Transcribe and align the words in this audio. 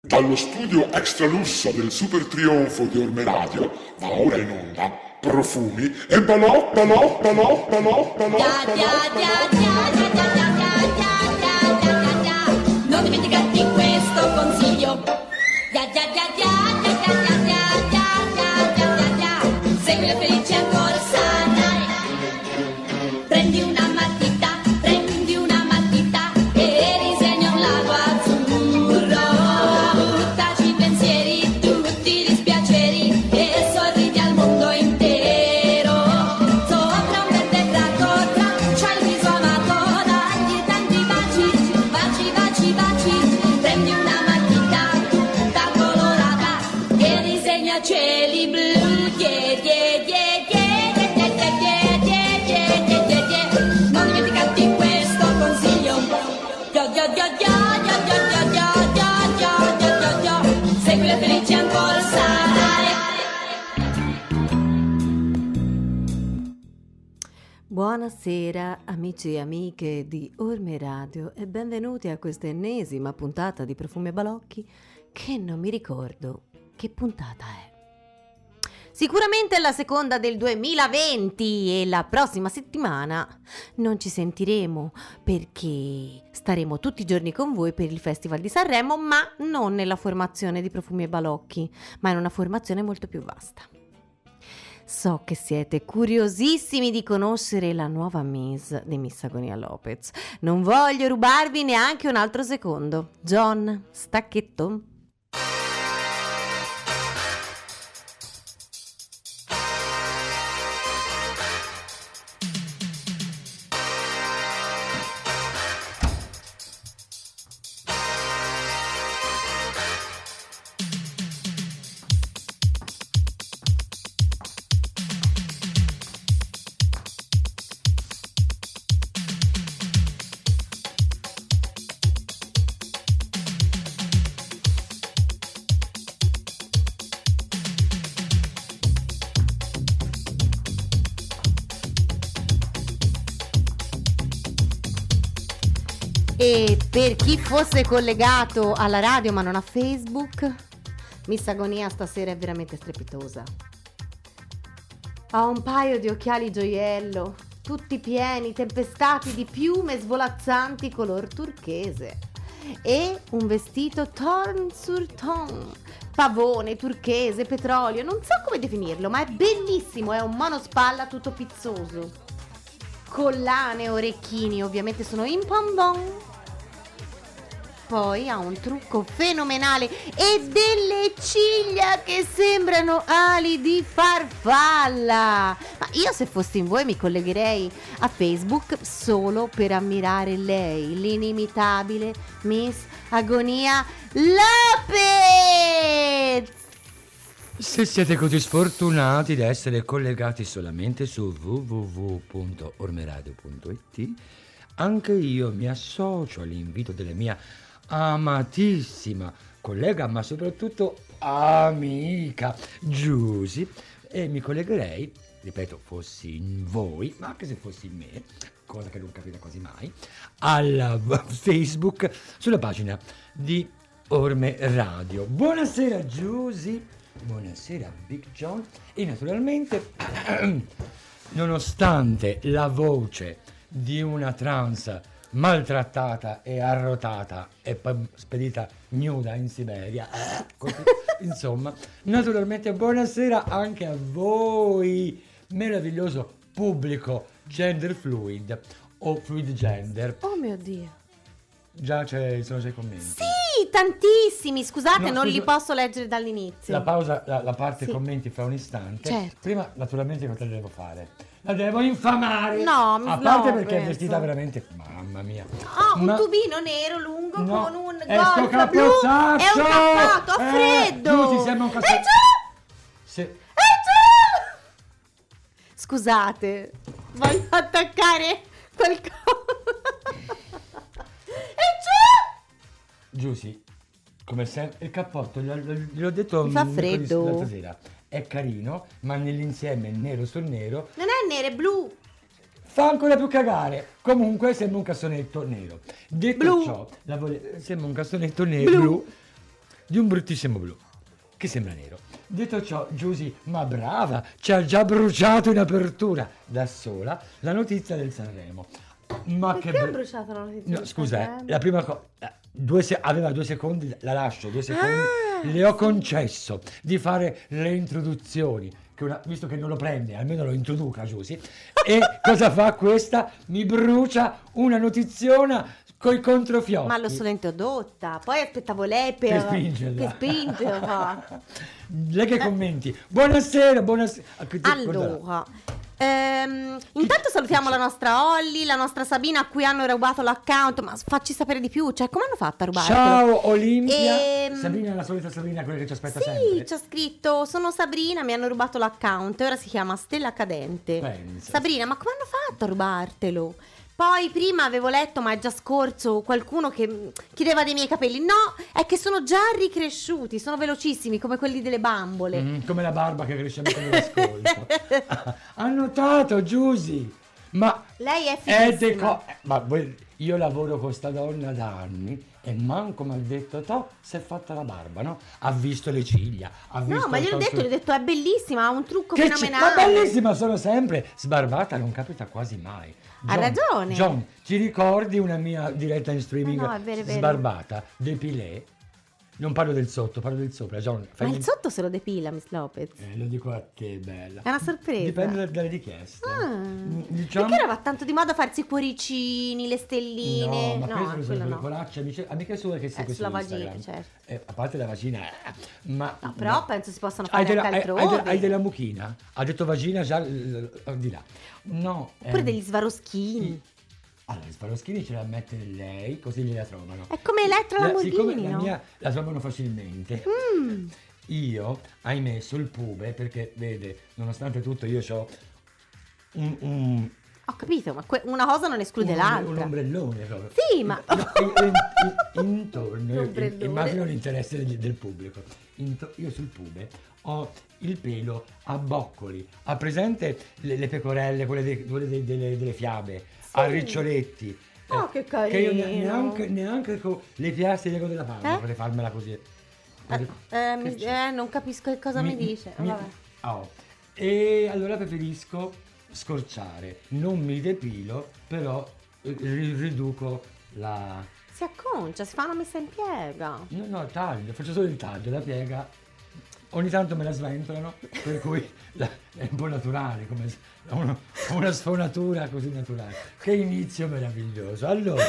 Dallo 0.00 0.36
studio 0.36 0.84
extra 0.92 1.26
extralusso 1.26 1.72
del 1.72 1.90
Super 1.90 2.24
Trionfo 2.26 2.84
di 2.84 3.00
Orme 3.00 3.24
Radio 3.24 3.68
va 3.98 4.08
ora 4.08 4.36
in 4.36 4.48
onda 4.48 4.96
profumi 5.20 5.92
e 6.08 6.22
balò, 6.22 6.70
balò, 6.72 7.18
balò, 7.20 7.66
balò, 7.68 8.14
balò, 8.16 8.38
balò, 8.38 8.38
balò. 8.38 8.76
Non 12.86 13.02
dimenticate 13.02 13.72
questo 13.72 14.34
consiglio. 14.36 15.17
Buonasera 67.88 68.80
amici 68.84 69.32
e 69.32 69.40
amiche 69.40 70.06
di 70.06 70.30
Orme 70.36 70.76
Radio 70.76 71.32
e 71.34 71.46
benvenuti 71.46 72.08
a 72.08 72.18
questa 72.18 72.46
ennesima 72.46 73.14
puntata 73.14 73.64
di 73.64 73.74
Profumi 73.74 74.08
e 74.08 74.12
Balocchi 74.12 74.68
che 75.10 75.38
non 75.38 75.58
mi 75.58 75.70
ricordo 75.70 76.42
che 76.76 76.90
puntata 76.90 77.46
è. 77.46 78.68
Sicuramente 78.90 79.56
è 79.56 79.58
la 79.58 79.72
seconda 79.72 80.18
del 80.18 80.36
2020 80.36 81.80
e 81.80 81.86
la 81.86 82.04
prossima 82.04 82.50
settimana 82.50 83.26
non 83.76 83.98
ci 83.98 84.10
sentiremo 84.10 84.92
perché 85.24 86.28
staremo 86.30 86.78
tutti 86.80 87.00
i 87.00 87.06
giorni 87.06 87.32
con 87.32 87.54
voi 87.54 87.72
per 87.72 87.90
il 87.90 88.00
Festival 88.00 88.40
di 88.40 88.50
Sanremo, 88.50 88.98
ma 88.98 89.20
non 89.38 89.74
nella 89.74 89.96
formazione 89.96 90.60
di 90.60 90.68
Profumi 90.68 91.04
e 91.04 91.08
Balocchi, 91.08 91.74
ma 92.00 92.10
in 92.10 92.18
una 92.18 92.28
formazione 92.28 92.82
molto 92.82 93.06
più 93.06 93.22
vasta. 93.22 93.62
So 94.88 95.20
che 95.22 95.34
siete 95.34 95.84
curiosissimi 95.84 96.90
di 96.90 97.02
conoscere 97.02 97.74
la 97.74 97.88
nuova 97.88 98.22
Miss 98.22 98.82
di 98.84 98.96
Miss 98.96 99.22
Agonia 99.22 99.54
Lopez. 99.54 100.08
Non 100.40 100.62
voglio 100.62 101.06
rubarvi 101.08 101.62
neanche 101.62 102.08
un 102.08 102.16
altro 102.16 102.42
secondo. 102.42 103.10
John, 103.20 103.84
stacchetto. 103.90 104.80
Fosse 147.48 147.82
collegato 147.82 148.74
alla 148.74 149.00
radio 149.00 149.32
ma 149.32 149.40
non 149.40 149.54
a 149.54 149.62
Facebook, 149.62 150.54
Miss 151.28 151.46
Agonia 151.46 151.88
stasera 151.88 152.30
è 152.30 152.36
veramente 152.36 152.76
strepitosa. 152.76 153.42
Ha 155.30 155.46
un 155.46 155.62
paio 155.62 155.98
di 155.98 156.08
occhiali 156.08 156.50
gioiello, 156.50 157.36
tutti 157.62 158.00
pieni, 158.00 158.52
tempestati 158.52 159.32
di 159.34 159.46
piume 159.46 159.98
svolazzanti 159.98 160.90
color 160.90 161.26
turchese. 161.26 162.18
E 162.82 163.18
un 163.30 163.46
vestito 163.46 164.10
torn 164.10 164.70
sur 164.70 165.06
ton, 165.14 165.72
pavone, 166.14 166.76
turchese, 166.76 167.46
petrolio, 167.46 168.02
non 168.02 168.18
so 168.22 168.42
come 168.44 168.58
definirlo, 168.58 169.08
ma 169.08 169.24
è 169.24 169.26
bellissimo, 169.26 170.12
è 170.12 170.20
un 170.20 170.36
monospalla 170.36 171.06
tutto 171.06 171.30
pizzoso. 171.30 172.12
Collane 173.08 173.88
orecchini 173.88 174.62
ovviamente 174.62 175.02
sono 175.02 175.24
in 175.24 175.40
pompon. 175.46 176.36
Poi 177.88 178.28
ha 178.28 178.36
un 178.36 178.52
trucco 178.60 179.02
fenomenale 179.02 179.88
e 180.14 180.42
delle 180.42 181.14
ciglia 181.18 182.02
che 182.04 182.26
sembrano 182.30 183.02
ali 183.06 183.62
di 183.62 183.82
farfalla. 183.82 185.56
Ma 185.78 185.88
io 185.92 186.12
se 186.12 186.26
fossi 186.26 186.58
in 186.58 186.66
voi 186.66 186.84
mi 186.84 186.98
collegherei 186.98 187.72
a 188.00 188.08
Facebook 188.08 188.76
solo 188.82 189.48
per 189.52 189.72
ammirare 189.72 190.36
lei, 190.36 191.00
l'inimitabile 191.00 192.12
Miss 192.42 192.76
Agonia 193.08 193.82
Lopez. 194.12 194.36
Se 197.56 197.86
siete 197.86 198.16
così 198.16 198.38
sfortunati 198.38 199.34
da 199.34 199.46
essere 199.46 199.82
collegati 199.86 200.44
solamente 200.44 201.06
su 201.06 201.34
www.ormeradio.it, 201.40 204.10
anche 204.74 205.14
io 205.14 205.50
mi 205.50 205.68
associo 205.68 206.42
all'invito 206.42 206.92
della 206.92 207.14
mia 207.14 207.34
amatissima 207.88 209.32
collega, 209.60 210.06
ma 210.06 210.22
soprattutto 210.22 210.98
amica 211.18 212.56
Giusy, 212.80 213.68
e 214.10 214.26
mi 214.28 214.40
collegherei, 214.40 215.12
ripeto, 215.42 215.78
fossi 215.82 216.36
in 216.36 216.64
voi, 216.66 217.14
ma 217.18 217.28
anche 217.28 217.46
se 217.46 217.54
fossi 217.54 217.86
in 217.86 217.96
me, 217.96 218.22
cosa 218.64 218.88
che 218.88 218.98
non 218.98 219.12
capite 219.12 219.38
quasi 219.38 219.58
mai, 219.58 219.92
alla 220.40 220.98
Facebook 221.28 222.10
sulla 222.38 222.58
pagina 222.58 222.98
di 223.32 223.68
Orme 224.08 224.56
Radio. 224.58 225.26
Buonasera 225.26 226.06
Giusy, 226.06 226.84
buonasera 227.24 227.92
Big 228.06 228.24
John. 228.32 228.64
E 228.94 229.04
naturalmente, 229.04 229.92
nonostante 231.32 232.38
la 232.44 232.68
voce 232.68 233.38
di 233.68 234.00
una 234.00 234.32
trans 234.32 235.00
maltrattata 235.30 236.42
e 236.42 236.60
arrotata 236.60 237.48
e 237.62 237.74
poi 237.74 238.06
spedita 238.14 238.68
nuda 238.90 239.34
in 239.34 239.48
Siberia, 239.48 240.08
eh, 240.10 240.44
insomma, 241.24 241.72
naturalmente 242.04 242.72
buonasera 242.72 243.44
anche 243.44 243.86
a 243.86 243.94
voi, 243.96 245.22
meraviglioso 245.48 246.34
pubblico 246.52 247.26
gender 247.44 247.94
fluid 247.94 248.58
o 248.98 249.16
fluid 249.16 249.52
gender. 249.52 250.16
Oh 250.20 250.36
mio 250.36 250.56
Dio. 250.56 250.96
Già 251.70 252.02
c'è, 252.02 252.42
sono 252.42 252.58
già 252.58 252.68
i 252.68 252.74
commenti. 252.74 253.04
Sì, 253.04 253.68
tantissimi. 253.70 254.64
Scusate, 254.64 254.98
No, 255.02 255.10
non 255.12 255.24
scusa- 255.26 255.38
li 255.38 255.42
posso 255.42 255.74
leggere 255.74 256.08
dall'inizio. 256.08 256.72
La 256.74 256.80
pausa, 256.80 257.22
la, 257.26 257.40
la 257.40 257.52
parte 257.52 257.84
Sì. 257.84 257.92
commenti 257.92 258.30
fra 258.30 258.44
un 258.44 258.52
istante. 258.52 259.08
Certo. 259.08 259.36
Prima, 259.40 259.70
naturalmente, 259.74 260.26
cosa 260.26 260.44
devo 260.46 260.66
fare? 260.66 261.08
La 261.48 261.54
devo 261.54 261.80
infamare. 261.80 262.62
No, 262.62 262.98
mi 262.98 263.10
A 263.10 263.16
parte 263.16 263.48
no, 263.48 263.54
perché 263.54 263.70
è 263.70 263.76
penso. 263.76 263.86
vestita 263.88 264.18
veramente. 264.18 264.66
Mamma 264.76 265.22
mia. 265.22 265.46
Ah, 265.76 265.94
un 265.96 266.04
Ma- 266.04 266.14
tubino 266.16 266.60
nero 266.60 266.98
lungo 266.98 267.38
No, 267.38 267.62
con 267.62 267.74
un 267.74 267.96
è 268.06 268.18
sto 268.22 268.48
golf 268.48 268.68
blu. 268.68 268.80
È 268.80 268.84
un 268.84 268.90
cappotto, 268.90 269.06
ha 269.06 270.46
Eh, 270.46 270.50
freddo. 270.52 271.10
tu 271.10 271.36
ti 271.38 271.42
sembra 271.44 271.64
un 271.64 271.70
E 271.70 271.72
cappotto- 271.72 272.02
giù! 272.02 272.60
Se- 273.04 273.22
E 273.22 273.64
giù! 273.86 274.58
Scusate, 275.74 276.72
voglio 277.12 277.46
attaccare 277.48 278.40
qualcosa. 278.76 279.14
E 281.24 281.62
giù! 281.82 283.18
Giusy, 283.18 283.64
come 284.26 284.44
sempre, 284.44 284.84
il 284.84 284.90
cappotto, 284.90 285.40
gliel'ho 285.40 286.10
detto 286.10 286.44
Mi 286.44 286.50
fa 286.50 286.66
freddo. 286.66 287.24
l'altra 287.24 287.46
sera. 287.46 287.74
È 288.08 288.26
carino, 288.26 288.86
ma 289.00 289.16
nell'insieme 289.16 289.90
nero 289.90 290.24
sul 290.24 290.44
nero 290.44 290.88
Non 290.94 291.06
è 291.08 291.28
nero, 291.34 291.48
è 291.48 291.54
blu. 291.54 291.94
fa 292.62 292.88
ancora 292.88 293.16
più 293.16 293.26
cagare. 293.28 293.88
Comunque 294.00 294.54
sembra 294.54 294.78
un 294.78 294.82
cassonetto 294.82 295.46
nero. 295.46 295.80
Detto 296.08 296.38
Blu. 296.38 296.64
ciò, 296.64 296.88
vole- 297.18 297.60
sembra 297.60 297.86
un 297.86 297.92
cassonetto 297.92 298.44
nero 298.44 298.70
Blu. 298.70 298.80
blu. 298.80 299.06
di 299.86 299.98
un 299.98 300.06
bruttissimo 300.08 300.58
blu 300.58 300.74
che 301.36 301.48
sembra 301.48 301.74
nero. 301.74 301.98
Detto 302.26 302.62
ciò, 302.62 302.86
Giusy, 302.90 303.34
ma 303.44 303.64
brava, 303.66 304.24
ci 304.40 304.52
ha 304.52 304.64
già 304.64 304.84
bruciato 304.86 305.50
in 305.50 305.58
apertura 305.58 306.28
da 306.46 306.64
sola 306.66 307.20
la 307.40 307.52
notizia 307.52 307.94
del 307.96 308.10
Sanremo. 308.12 308.66
Ma 309.24 309.54
che 309.58 309.70
Perché 309.70 309.78
ha 309.78 309.84
be- 309.84 309.90
bruciato 309.90 310.32
la 310.32 310.44
notizia 310.44 310.78
No, 310.78 310.84
scusa, 310.86 311.38
eh, 311.40 311.42
la 311.46 311.58
prima 311.58 311.82
cosa. 311.84 312.02
Aveva 313.00 313.30
due 313.32 313.44
secondi, 313.44 313.94
la 314.00 314.12
lascio, 314.12 314.48
due 314.48 314.62
secondi. 314.62 314.94
Ah, 315.44 315.46
le 315.46 315.64
ho 315.64 315.74
concesso 315.74 316.60
di 316.82 316.98
fare 316.98 317.38
le 317.48 317.74
introduzioni. 317.74 318.70
che 318.98 319.04
una- 319.04 319.20
visto 319.26 319.46
che 319.46 319.54
non 319.54 319.68
lo 319.68 319.76
prende, 319.76 320.16
almeno 320.16 320.42
lo 320.44 320.50
introduca 320.50 321.04
Giusy. 321.04 321.38
E 321.86 322.00
cosa 322.20 322.50
fa 322.50 322.72
questa? 322.72 323.30
Mi 323.46 323.64
brucia 323.64 324.40
una 324.54 324.76
notiziona 324.76 325.64
coi 325.98 326.20
controfiocchi. 326.20 326.86
Ma 326.86 326.96
l'ho 326.96 327.08
solo 327.08 327.28
introdotta, 327.28 328.20
poi 328.24 328.40
aspettavo 328.40 328.84
lei 328.84 329.12
per, 329.14 329.30
Per 329.30 329.40
spingerla. 329.40 330.00
per 330.06 330.14
spingerla. 330.14 331.40
Lei 332.10 332.26
che 332.26 332.38
commenti? 332.38 332.96
Buonasera, 333.08 333.80
buonasera. 333.82 334.26
Ah. 334.36 334.70
Allora, 334.70 335.44
ehm, 335.96 336.78
intanto 336.92 337.30
salutiamo 337.30 337.68
la 337.70 337.78
nostra 337.78 338.30
Olly, 338.32 338.64
la 338.64 338.76
nostra 338.76 339.04
Sabina 339.04 339.40
a 339.40 339.46
cui 339.46 339.64
hanno 339.64 339.86
rubato 339.86 340.20
l'account, 340.22 340.80
ma 340.82 340.94
facci 341.04 341.32
sapere 341.32 341.60
di 341.60 341.70
più, 341.70 341.90
cioè 341.92 342.10
come 342.10 342.26
hanno 342.26 342.36
fatto 342.36 342.62
a 342.64 342.66
rubarlo? 342.66 342.94
Ciao 342.94 343.48
Olimpia. 343.48 344.44
Ehm, 344.44 344.60
Sabina 344.60 344.92
è 344.92 344.94
la 344.94 345.02
solita 345.02 345.30
Sabina, 345.30 345.64
quella 345.64 345.78
che 345.78 345.86
ci 345.86 345.94
aspetta 345.94 346.20
Sì, 346.20 346.30
sempre. 346.30 346.64
c'è 346.64 346.78
scritto, 346.78 347.44
sono 347.46 347.70
Sabrina, 347.70 348.22
mi 348.22 348.34
hanno 348.34 348.48
rubato 348.48 348.76
l'account, 348.78 349.40
ora 349.40 349.56
si 349.56 349.68
chiama 349.68 349.96
Stella 349.96 350.32
Cadente. 350.34 351.00
Pensa. 351.00 351.50
Sabrina, 351.52 351.86
ma 351.86 351.96
come 351.96 352.10
hanno 352.12 352.28
fatto 352.28 352.64
a 352.64 352.68
rubartelo? 352.68 353.54
Poi 353.98 354.30
prima 354.30 354.62
avevo 354.62 354.88
letto, 354.88 355.20
ma 355.20 355.32
è 355.32 355.40
già 355.40 355.50
scorso, 355.50 356.20
qualcuno 356.20 356.70
che 356.70 356.86
mm, 356.86 357.08
chiedeva 357.34 357.64
dei 357.64 357.74
miei 357.74 357.88
capelli. 357.88 358.20
No, 358.20 358.54
è 358.72 358.86
che 358.86 358.96
sono 358.96 359.24
già 359.24 359.40
ricresciuti, 359.56 360.38
sono 360.38 360.56
velocissimi 360.56 361.18
come 361.18 361.36
quelli 361.36 361.60
delle 361.60 361.80
bambole. 361.80 362.40
Mm, 362.40 362.60
come 362.64 362.82
la 362.82 362.92
barba 362.92 363.24
che 363.24 363.36
cresce 363.36 363.58
anche 363.58 363.80
nell'ascolto. 363.80 364.66
ha 365.54 365.66
notato 365.66 366.44
Giusy. 366.44 367.12
Ma 367.50 367.82
Lei 367.98 368.26
è 368.26 368.38
fighissima. 368.38 369.22
ma 369.42 369.64
io 370.16 370.36
lavoro 370.36 370.78
con 370.78 370.92
sta 370.92 371.10
donna 371.10 371.52
da 371.52 371.76
anni 371.78 372.20
e 372.42 372.52
manco 372.54 373.04
mi 373.04 373.14
ha 373.14 373.18
detto 373.18 373.60
to 373.60 373.88
si 374.00 374.16
è 374.16 374.20
fatta 374.20 374.54
la 374.54 374.64
barba, 374.64 375.02
no? 375.02 375.18
Ha 375.40 375.52
visto 375.52 375.90
le 375.90 376.02
ciglia, 376.04 376.50
ha 376.68 376.80
visto 376.80 377.02
No, 377.04 377.08
ma 377.08 377.18
gliel'ho 377.18 377.36
detto, 377.36 377.60
gli 377.60 377.66
ho 377.66 377.68
detto 377.68 377.92
è 377.92 378.00
bellissima, 378.00 378.64
ha 378.64 378.70
un 378.70 378.84
trucco 378.84 379.14
Che 379.14 379.28
fenomenale. 379.28 379.74
ma 379.76 379.84
bellissima, 379.84 380.34
sono 380.34 380.56
sempre 380.56 381.06
sbarbata, 381.16 381.76
non 381.76 381.92
capita 381.92 382.26
quasi 382.26 382.56
mai. 382.56 382.92
Ha 383.26 383.34
ragione. 383.36 383.94
John, 383.94 384.24
ti 384.44 384.56
ricordi 384.56 385.18
una 385.18 385.36
mia 385.36 385.70
diretta 385.70 386.10
in 386.12 386.20
streaming 386.20 386.60
Eh 386.62 386.66
no, 386.66 386.72
è 386.74 386.80
vero, 386.80 387.00
è 387.00 387.04
vero. 387.04 387.18
sbarbata, 387.18 387.84
depilé? 387.96 388.64
Non 389.40 389.52
parlo 389.52 389.72
del 389.72 389.88
sotto, 389.88 390.20
parlo 390.20 390.38
del 390.38 390.52
sopra. 390.52 390.80
John, 390.80 391.06
Ma 391.18 391.28
il 391.28 391.40
sotto 391.44 391.70
se 391.70 391.80
lo 391.80 391.88
depila, 391.88 392.32
Miss 392.32 392.46
Lopez. 392.48 392.90
eh, 392.96 393.16
lo 393.16 393.26
dico 393.26 393.52
a 393.52 393.60
te, 393.60 393.98
bella. 393.98 394.42
È 394.42 394.48
una 394.48 394.58
sorpresa. 394.58 395.04
Dipende 395.04 395.36
da- 395.36 395.46
dalle 395.46 395.68
richieste. 395.68 396.28
Ah, 396.28 396.56
Diciamo... 397.06 397.48
Perché 397.48 397.66
va 397.66 397.76
tanto 397.76 398.04
di 398.04 398.12
moda 398.12 398.34
farsi 398.34 398.60
i 398.60 398.64
cuoricini, 398.66 399.68
le 399.68 399.76
stelline? 399.76 400.76
No, 400.76 400.78
ma 400.78 400.86
questo 400.86 401.04
quello 401.04 401.22
sono 401.22 401.44
le 401.44 401.50
no. 401.50 401.58
colacce, 401.60 402.00
amiche, 402.00 402.26
amiche 402.28 402.56
sue 402.56 402.80
che 402.80 402.88
seguo 402.90 403.12
Eh, 403.12 403.14
sulla 403.14 403.28
su 403.28 403.32
vagina, 403.34 403.80
certo. 403.80 404.08
Eh, 404.26 404.42
a 404.44 404.52
parte 404.52 404.76
la 404.76 404.86
vagina, 404.86 405.20
eh, 405.20 405.52
ma... 405.82 406.18
No, 406.20 406.32
però 406.36 406.64
penso 406.64 406.90
si 406.90 406.98
possano 406.98 407.28
Hai 407.30 407.44
fare 407.44 407.54
della, 407.54 407.62
anche 407.62 407.76
hai- 407.76 407.82
hai 407.84 407.90
altrove. 408.00 408.22
de- 408.24 408.30
hai 408.30 408.38
della 408.40 408.58
mucchina? 408.58 409.16
Ha 409.34 409.44
detto 409.44 409.64
vagina 409.64 410.02
già 410.02 410.18
l- 410.18 410.68
di 410.96 411.10
là. 411.10 411.22
No. 411.62 412.10
Oppure 412.18 412.38
ehm, 412.38 412.44
degli 412.44 412.60
svaroschini. 412.60 413.60
Allora, 414.30 414.46
i 414.46 414.52
Swarovski 414.52 415.04
ce 415.06 415.12
la 415.14 415.22
mette 415.22 415.56
lei, 415.56 416.20
così 416.20 416.42
gliela 416.42 416.64
trovano. 416.64 417.06
È 417.08 417.18
come 417.22 417.44
Elettra 417.44 417.90
La- 417.92 417.98
siccome 417.98 418.34
la 418.42 418.56
mia 418.58 418.82
la 418.98 419.10
trovano 419.10 419.40
facilmente. 419.40 420.22
Mm. 420.60 420.86
Io, 421.28 421.80
ahimè, 422.02 422.40
sul 422.40 422.64
pube, 422.64 423.12
perché 423.12 423.52
vede, 423.56 423.98
nonostante 424.14 424.60
tutto 424.60 424.84
io 424.84 425.02
ho 425.14 425.28
un, 426.32 426.56
un, 426.60 427.08
Ho 427.46 427.56
capito, 427.56 427.94
ma 427.94 428.04
que- 428.06 428.20
una 428.24 428.44
cosa 428.44 428.68
non 428.68 428.80
esclude 428.80 429.12
un, 429.12 429.16
l'altra. 429.16 429.50
un 429.50 429.58
ombrellone 429.58 430.24
proprio. 430.26 430.50
Sì, 430.54 430.84
ma- 430.84 431.02
No, 431.06 431.14
in- 431.40 431.52
in- 431.64 432.42
in- 432.44 432.48
intorno, 432.58 433.14
L'ombrellone. 433.14 433.64
immagino 433.64 434.04
l'interesse 434.04 434.62
del, 434.62 434.76
del 434.78 434.92
pubblico. 434.92 435.42
Into- 435.76 436.12
io 436.16 436.30
sul 436.30 436.46
pube 436.48 436.88
ho 437.22 437.50
il 437.78 437.96
pelo 437.96 438.44
a 438.64 438.76
boccoli. 438.76 439.46
Ha 439.64 439.76
presente 439.76 440.36
le, 440.60 440.76
le 440.76 440.88
pecorelle, 440.88 441.46
quelle, 441.46 441.62
dei- 441.62 441.86
quelle 441.86 442.08
dei- 442.08 442.24
delle, 442.24 442.58
delle 442.58 442.72
fiabe, 442.72 443.24
a 443.58 443.66
riccioletti. 443.66 444.48
eh, 444.50 444.66
Oh, 444.94 445.08
che 445.10 445.22
Che 445.24 445.36
io 445.58 445.72
ne- 445.74 445.82
carino. 445.82 446.04
neanche, 446.04 446.46
neanche 446.48 446.98
con 447.00 447.20
le 447.36 447.50
piastre 447.52 447.90
di 447.90 447.98
della 447.98 448.24
palma 448.24 448.52
Eh? 448.54 448.56
potrei 448.56 448.74
farmela 448.74 449.10
così. 449.10 449.32
Eh, 449.32 450.26
eh, 450.48 450.76
mi- 450.76 450.94
Che 450.94 451.26
eh, 451.26 451.30
non 451.30 451.48
capisco 451.50 451.90
che 451.90 451.98
cosa 451.98 452.22
mi, 452.22 452.34
dice. 452.36 452.72
mi- 452.76 452.86
Vabbè. 452.88 453.02
oh. 453.42 453.68
E 454.14 454.68
allora 454.72 454.96
preferisco 454.96 455.72
scorciare. 456.10 457.00
Non 457.08 457.38
mi 457.38 457.60
depilo, 457.60 458.30
però 458.46 458.86
eh, 459.22 459.36
ri- 459.38 459.74
riduco 459.74 460.42
la... 460.74 461.22
Si 461.52 461.64
acconcia, 461.64 462.24
si 462.24 462.34
fa 462.34 462.44
una 462.44 462.54
messa 462.54 462.78
in 462.78 462.88
piega. 462.88 463.60
No, 463.68 463.86
no, 463.86 464.06
taglio, 464.06 464.52
faccio 464.54 464.72
solo 464.72 464.86
il 464.86 464.96
taglio, 464.96 465.30
la 465.30 465.40
piega. 465.40 465.86
Ogni 466.70 466.90
tanto 466.90 467.16
me 467.16 467.24
la 467.24 467.32
sventolano, 467.32 467.94
per 468.22 468.40
cui 468.40 468.66
la- 468.92 469.08
è 469.36 469.48
un 469.50 469.56
po' 469.56 469.68
naturale, 469.68 470.26
come 470.26 470.44
ho 470.90 471.16
una 471.56 471.72
sfonatura 471.72 472.48
così 472.48 472.70
naturale. 472.70 473.14
Che 473.38 473.52
inizio 473.54 474.06
meraviglioso. 474.06 474.86
Allora, 474.86 475.24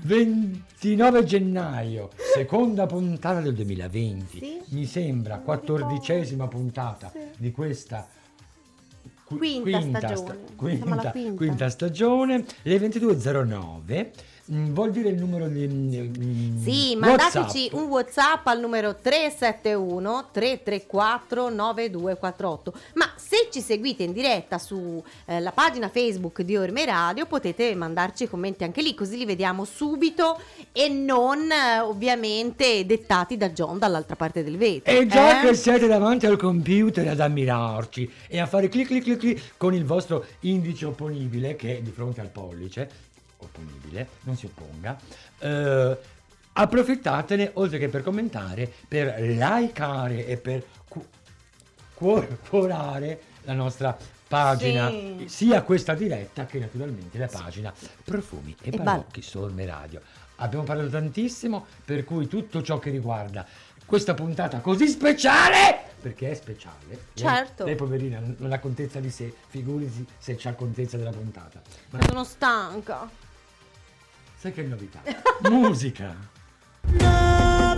29 0.00 1.24
gennaio, 1.24 2.10
seconda 2.34 2.86
puntata 2.86 3.40
del 3.40 3.54
2020. 3.54 4.38
Sì. 4.38 4.60
Mi 4.74 4.84
sembra 4.86 5.38
quattordicesima 5.38 6.48
puntata 6.48 7.10
Sì. 7.12 7.18
di 7.36 7.50
questa 7.52 8.06
qu- 9.24 9.38
Quinta 9.38 9.80
sta- 9.80 10.16
stagione. 10.16 10.38
Quinta, 10.56 11.10
quinta. 11.12 11.34
quinta 11.36 11.68
stagione, 11.70 12.44
le 12.62 12.78
22.09. 12.78 14.10
mm, 14.52 14.72
Vuol 14.74 14.90
dire 14.90 15.08
il 15.08 15.18
numero 15.18 15.48
di 15.48 15.66
mm, 15.66 16.62
Sì, 16.62 16.96
WhatsApp. 16.98 17.34
mandateci 17.34 17.70
un 17.72 17.84
WhatsApp 17.84 18.46
al 18.46 18.60
numero 18.60 18.94
371 18.96 20.28
334 20.32 21.48
9248. 21.50 22.72
Ma 22.94 23.10
se 23.16 23.48
ci 23.50 23.60
seguite 23.60 24.02
in 24.02 24.12
diretta 24.12 24.58
sulla 24.58 25.52
pagina 25.54 25.88
Facebook 25.88 26.42
di 26.42 26.56
Orme 26.56 26.84
Radio, 26.84 27.26
potete 27.26 27.74
mandarci 27.74 28.28
commenti 28.28 28.64
anche 28.64 28.82
lì, 28.82 28.94
così 28.94 29.18
li 29.18 29.24
vediamo 29.24 29.64
subito 29.64 30.40
e 30.72 30.88
non 30.88 31.50
eh, 31.50 31.80
ovviamente 31.80 32.86
dettati 32.86 33.36
da 33.36 33.50
John 33.50 33.78
dall'altra 33.78 34.16
parte 34.16 34.42
del 34.42 34.56
vetro. 34.56 34.92
E 34.92 35.06
già 35.06 35.40
eh? 35.40 35.46
che 35.46 35.54
siete 35.54 35.86
davanti 35.86 36.26
al 36.26 36.36
computer 36.36 37.06
ad 37.08 37.20
ammirarci 37.20 38.10
e 38.28 38.40
a 38.40 38.46
fare 38.46 38.68
clic 38.68 38.86
clic 38.86 39.02
clic 39.02 39.18
clic 39.18 39.42
con 39.56 39.74
il 39.74 39.84
vostro 39.84 40.24
indice 40.40 40.86
opponibile 40.86 41.56
che 41.56 41.78
è 41.78 41.80
di 41.80 41.90
fronte 41.90 42.20
al 42.20 42.30
pollice, 42.30 42.90
opponibile, 43.38 44.08
non 44.22 44.36
si 44.36 44.46
opponga, 44.46 44.98
eh, 45.38 45.98
approfittatene 46.52 47.50
oltre 47.54 47.78
che 47.78 47.88
per 47.88 48.02
commentare, 48.02 48.70
per 48.88 49.14
likeare 49.20 50.26
e 50.26 50.36
per 50.36 50.64
cu- 50.88 51.06
cuor- 51.94 52.38
cuorare 52.48 53.20
la 53.44 53.52
nostra 53.54 53.96
pagina, 54.26 54.88
Sì. 54.90 55.24
sia 55.26 55.62
questa 55.62 55.94
diretta 55.94 56.44
che 56.46 56.58
naturalmente 56.58 57.16
la 57.18 57.28
pagina 57.28 57.72
Profumi 58.04 58.54
e, 58.62 58.68
E 58.74 58.76
Balocchi 58.76 59.22
su 59.22 59.38
Orme 59.38 59.64
Radio. 59.64 60.02
Abbiamo 60.36 60.64
parlato 60.64 60.90
tantissimo, 60.90 61.66
per 61.84 62.04
cui 62.04 62.26
tutto 62.28 62.62
ciò 62.62 62.78
che 62.78 62.90
riguarda 62.90 63.46
questa 63.86 64.12
puntata 64.14 64.58
così 64.60 64.86
speciale, 64.86 65.80
perché 66.00 66.30
è 66.30 66.34
speciale. 66.34 66.76
lei- 66.88 66.98
Certo. 67.14 67.64
Lei, 67.64 67.74
poverina 67.74 68.20
non 68.36 68.52
ha 68.52 68.58
contezza 68.58 69.00
di 69.00 69.10
sé, 69.10 69.32
figurisi 69.48 70.04
se 70.18 70.36
c'ha 70.36 70.52
contezza 70.52 70.96
della 70.98 71.10
puntata. 71.10 71.60
Ma 71.90 72.00
Sono 72.02 72.22
stanca. 72.24 73.08
Sai 74.38 74.52
che 74.52 74.62
novità? 74.62 75.02
Musica. 75.50 76.14
Una 77.00 77.74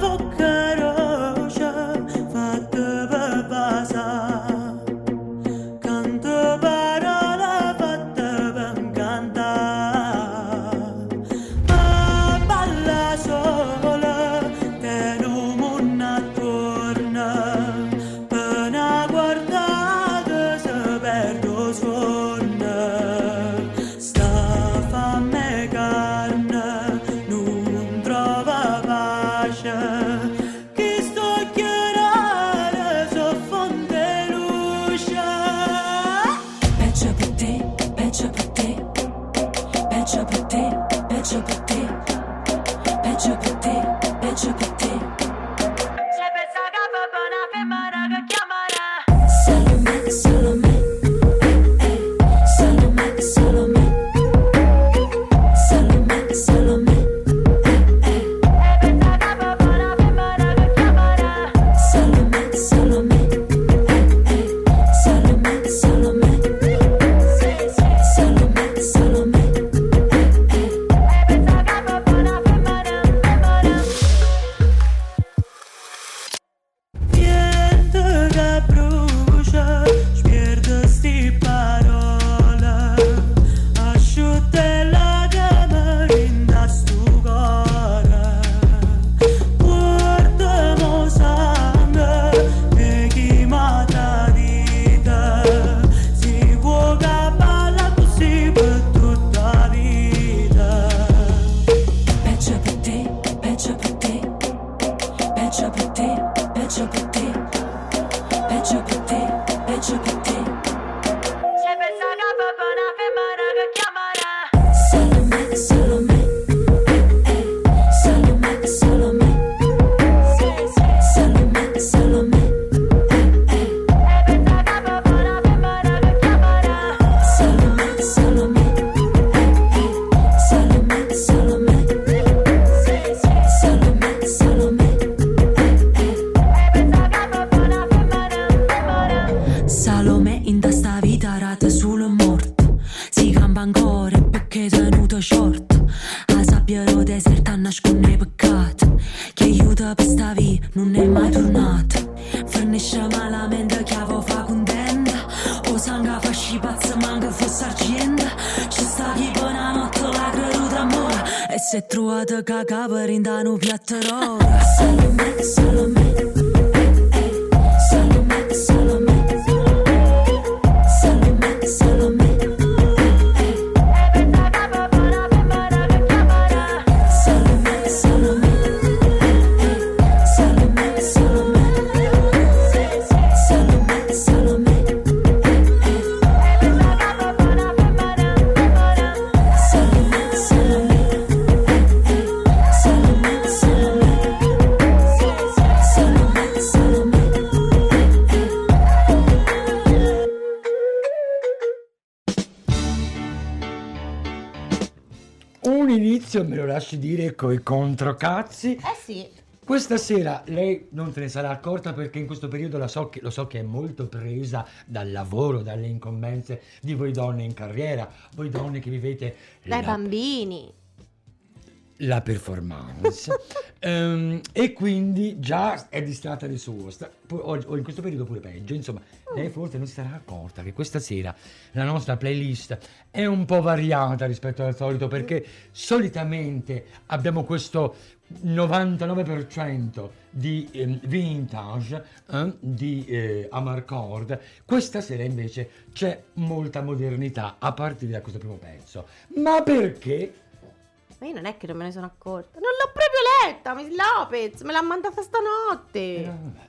coi 207.40 207.62
controcazzi. 207.62 208.74
Eh 208.74 208.96
sì. 209.02 209.26
Questa 209.64 209.96
sera 209.96 210.42
lei 210.48 210.88
non 210.90 211.10
se 211.10 211.20
ne 211.20 211.28
sarà 211.30 211.48
accorta 211.48 211.94
perché 211.94 212.18
in 212.18 212.26
questo 212.26 212.48
periodo 212.48 212.76
la 212.76 212.86
so 212.86 213.08
che, 213.08 213.20
lo 213.22 213.30
so 213.30 213.46
che 213.46 213.60
è 213.60 213.62
molto 213.62 214.08
presa 214.08 214.66
dal 214.84 215.10
lavoro, 215.10 215.62
dalle 215.62 215.86
incombenze 215.86 216.60
di 216.82 216.92
voi 216.92 217.12
donne 217.12 217.44
in 217.44 217.54
carriera, 217.54 218.10
voi 218.34 218.50
donne 218.50 218.78
che 218.80 218.90
vivete 218.90 219.36
Dai 219.62 219.80
la, 219.80 219.86
bambini. 219.86 220.70
La 222.00 222.20
performance. 222.20 223.30
Ehm, 223.82 224.42
e 224.52 224.74
quindi 224.74 225.40
già 225.40 225.88
è 225.88 226.02
distratta 226.02 226.46
di 226.46 226.58
suo. 226.58 226.90
O, 227.30 227.76
in 227.76 227.82
questo 227.82 228.02
periodo 228.02 228.26
pure 228.26 228.40
peggio. 228.40 228.74
Insomma, 228.74 229.00
lei 229.34 229.48
forse 229.48 229.78
non 229.78 229.86
si 229.86 229.94
sarà 229.94 230.14
accorta 230.14 230.62
che 230.62 230.74
questa 230.74 230.98
sera 230.98 231.34
la 231.72 231.84
nostra 231.84 232.16
playlist 232.16 232.76
è 233.10 233.24
un 233.24 233.44
po' 233.44 233.62
variata 233.62 234.26
rispetto 234.26 234.64
al 234.64 234.76
solito 234.76 235.08
perché 235.08 235.44
solitamente 235.70 236.84
abbiamo 237.06 237.44
questo 237.44 237.94
99% 238.44 240.08
di 240.30 240.68
ehm, 240.72 241.00
vintage 241.04 242.04
eh, 242.30 242.52
di 242.60 243.04
eh, 243.06 243.48
Amarcord 243.50 244.38
questa 244.64 245.00
sera 245.00 245.22
invece 245.22 245.70
c'è 245.92 246.22
molta 246.34 246.82
modernità 246.82 247.56
a 247.58 247.72
partire 247.72 248.12
da 248.12 248.20
questo 248.20 248.38
primo 248.38 248.56
pezzo 248.56 249.06
ma 249.36 249.62
perché? 249.62 250.32
Ma 251.20 251.26
io 251.26 251.34
non 251.34 251.44
è 251.44 251.56
che 251.58 251.66
non 251.66 251.76
me 251.76 251.84
ne 251.84 251.92
sono 251.92 252.06
accorta. 252.06 252.58
Non 252.58 252.70
l'ho 252.70 252.90
proprio 252.92 253.20
letta, 253.52 253.74
Miss 253.74 253.94
Lopez. 253.94 254.62
Me 254.62 254.72
l'ha 254.72 254.82
mandata 254.82 255.20
stanotte. 255.22 255.98
Eh, 256.16 256.24
vabbè. 256.24 256.68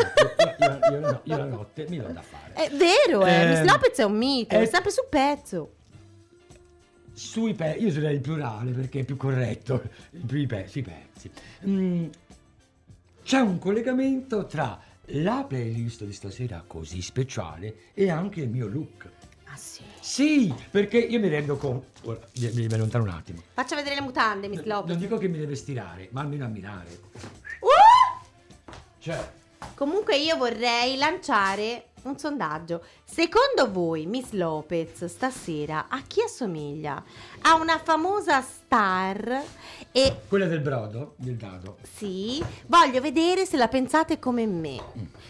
Io, 0.60 0.66
io- 0.68 0.90
io 0.94 1.00
no- 1.00 1.20
io 1.24 1.36
la 1.36 1.44
notte 1.44 1.86
mi 1.88 1.98
do 1.98 2.06
da 2.08 2.22
fare. 2.22 2.52
È 2.54 2.70
vero, 2.70 3.26
eh. 3.26 3.32
Eh, 3.42 3.46
Miss 3.48 3.64
Lopez 3.70 3.98
è 3.98 4.04
un 4.04 4.16
mito. 4.16 4.54
eh, 4.54 4.62
È 4.62 4.66
sempre 4.66 4.90
sul 4.90 5.06
pezzo. 5.10 5.74
Sui 7.12 7.52
pezzi, 7.54 7.82
io 7.82 7.88
userei 7.88 8.14
il 8.14 8.20
plurale 8.20 8.70
perché 8.70 9.00
è 9.00 9.04
più 9.04 9.16
corretto, 9.16 9.82
sui, 10.26 10.46
pe- 10.46 10.66
sui 10.68 10.82
pezzi. 10.82 11.30
Mm, 11.66 12.06
c'è 13.22 13.40
un 13.40 13.58
collegamento 13.58 14.46
tra 14.46 14.80
la 15.14 15.44
playlist 15.46 16.04
di 16.04 16.12
stasera 16.12 16.62
così 16.66 17.02
speciale 17.02 17.74
e 17.92 18.08
anche 18.08 18.40
il 18.40 18.48
mio 18.48 18.66
look. 18.68 19.08
Ah 19.52 19.56
sì. 19.56 19.82
Sì, 20.00 20.54
perché 20.70 20.98
io 20.98 21.18
mi 21.18 21.28
rendo 21.28 21.56
conto. 21.56 21.86
Ora, 22.08 22.20
mi, 22.36 22.66
mi 22.66 22.72
allontano 22.72 23.04
un 23.04 23.10
attimo. 23.10 23.42
Faccia 23.52 23.74
vedere 23.74 23.96
le 23.96 24.00
mutande, 24.00 24.48
Miss 24.48 24.62
Lopez. 24.64 24.90
Non 24.90 24.98
dico 24.98 25.18
che 25.18 25.28
mi 25.28 25.38
deve 25.38 25.56
stirare, 25.56 26.08
ma 26.12 26.20
almeno 26.20 26.44
ammirare. 26.44 27.00
Uh! 27.60 28.68
Cioè, 28.98 29.32
Comunque 29.80 30.18
io 30.18 30.36
vorrei 30.36 30.98
lanciare 30.98 31.92
un 32.02 32.18
sondaggio. 32.18 32.84
Secondo 33.02 33.72
voi 33.72 34.04
Miss 34.04 34.32
Lopez 34.32 35.06
stasera 35.06 35.86
a 35.88 36.02
chi 36.06 36.20
assomiglia? 36.20 37.02
A 37.40 37.54
una 37.54 37.78
famosa 37.78 38.42
star 38.42 39.42
e 39.90 40.16
quella 40.28 40.44
del 40.48 40.60
brodo, 40.60 41.14
del 41.16 41.36
dado. 41.36 41.78
sì, 41.80 42.44
voglio 42.66 43.00
vedere 43.00 43.46
se 43.46 43.56
la 43.56 43.68
pensate 43.68 44.18
come 44.18 44.44
me. 44.46 44.82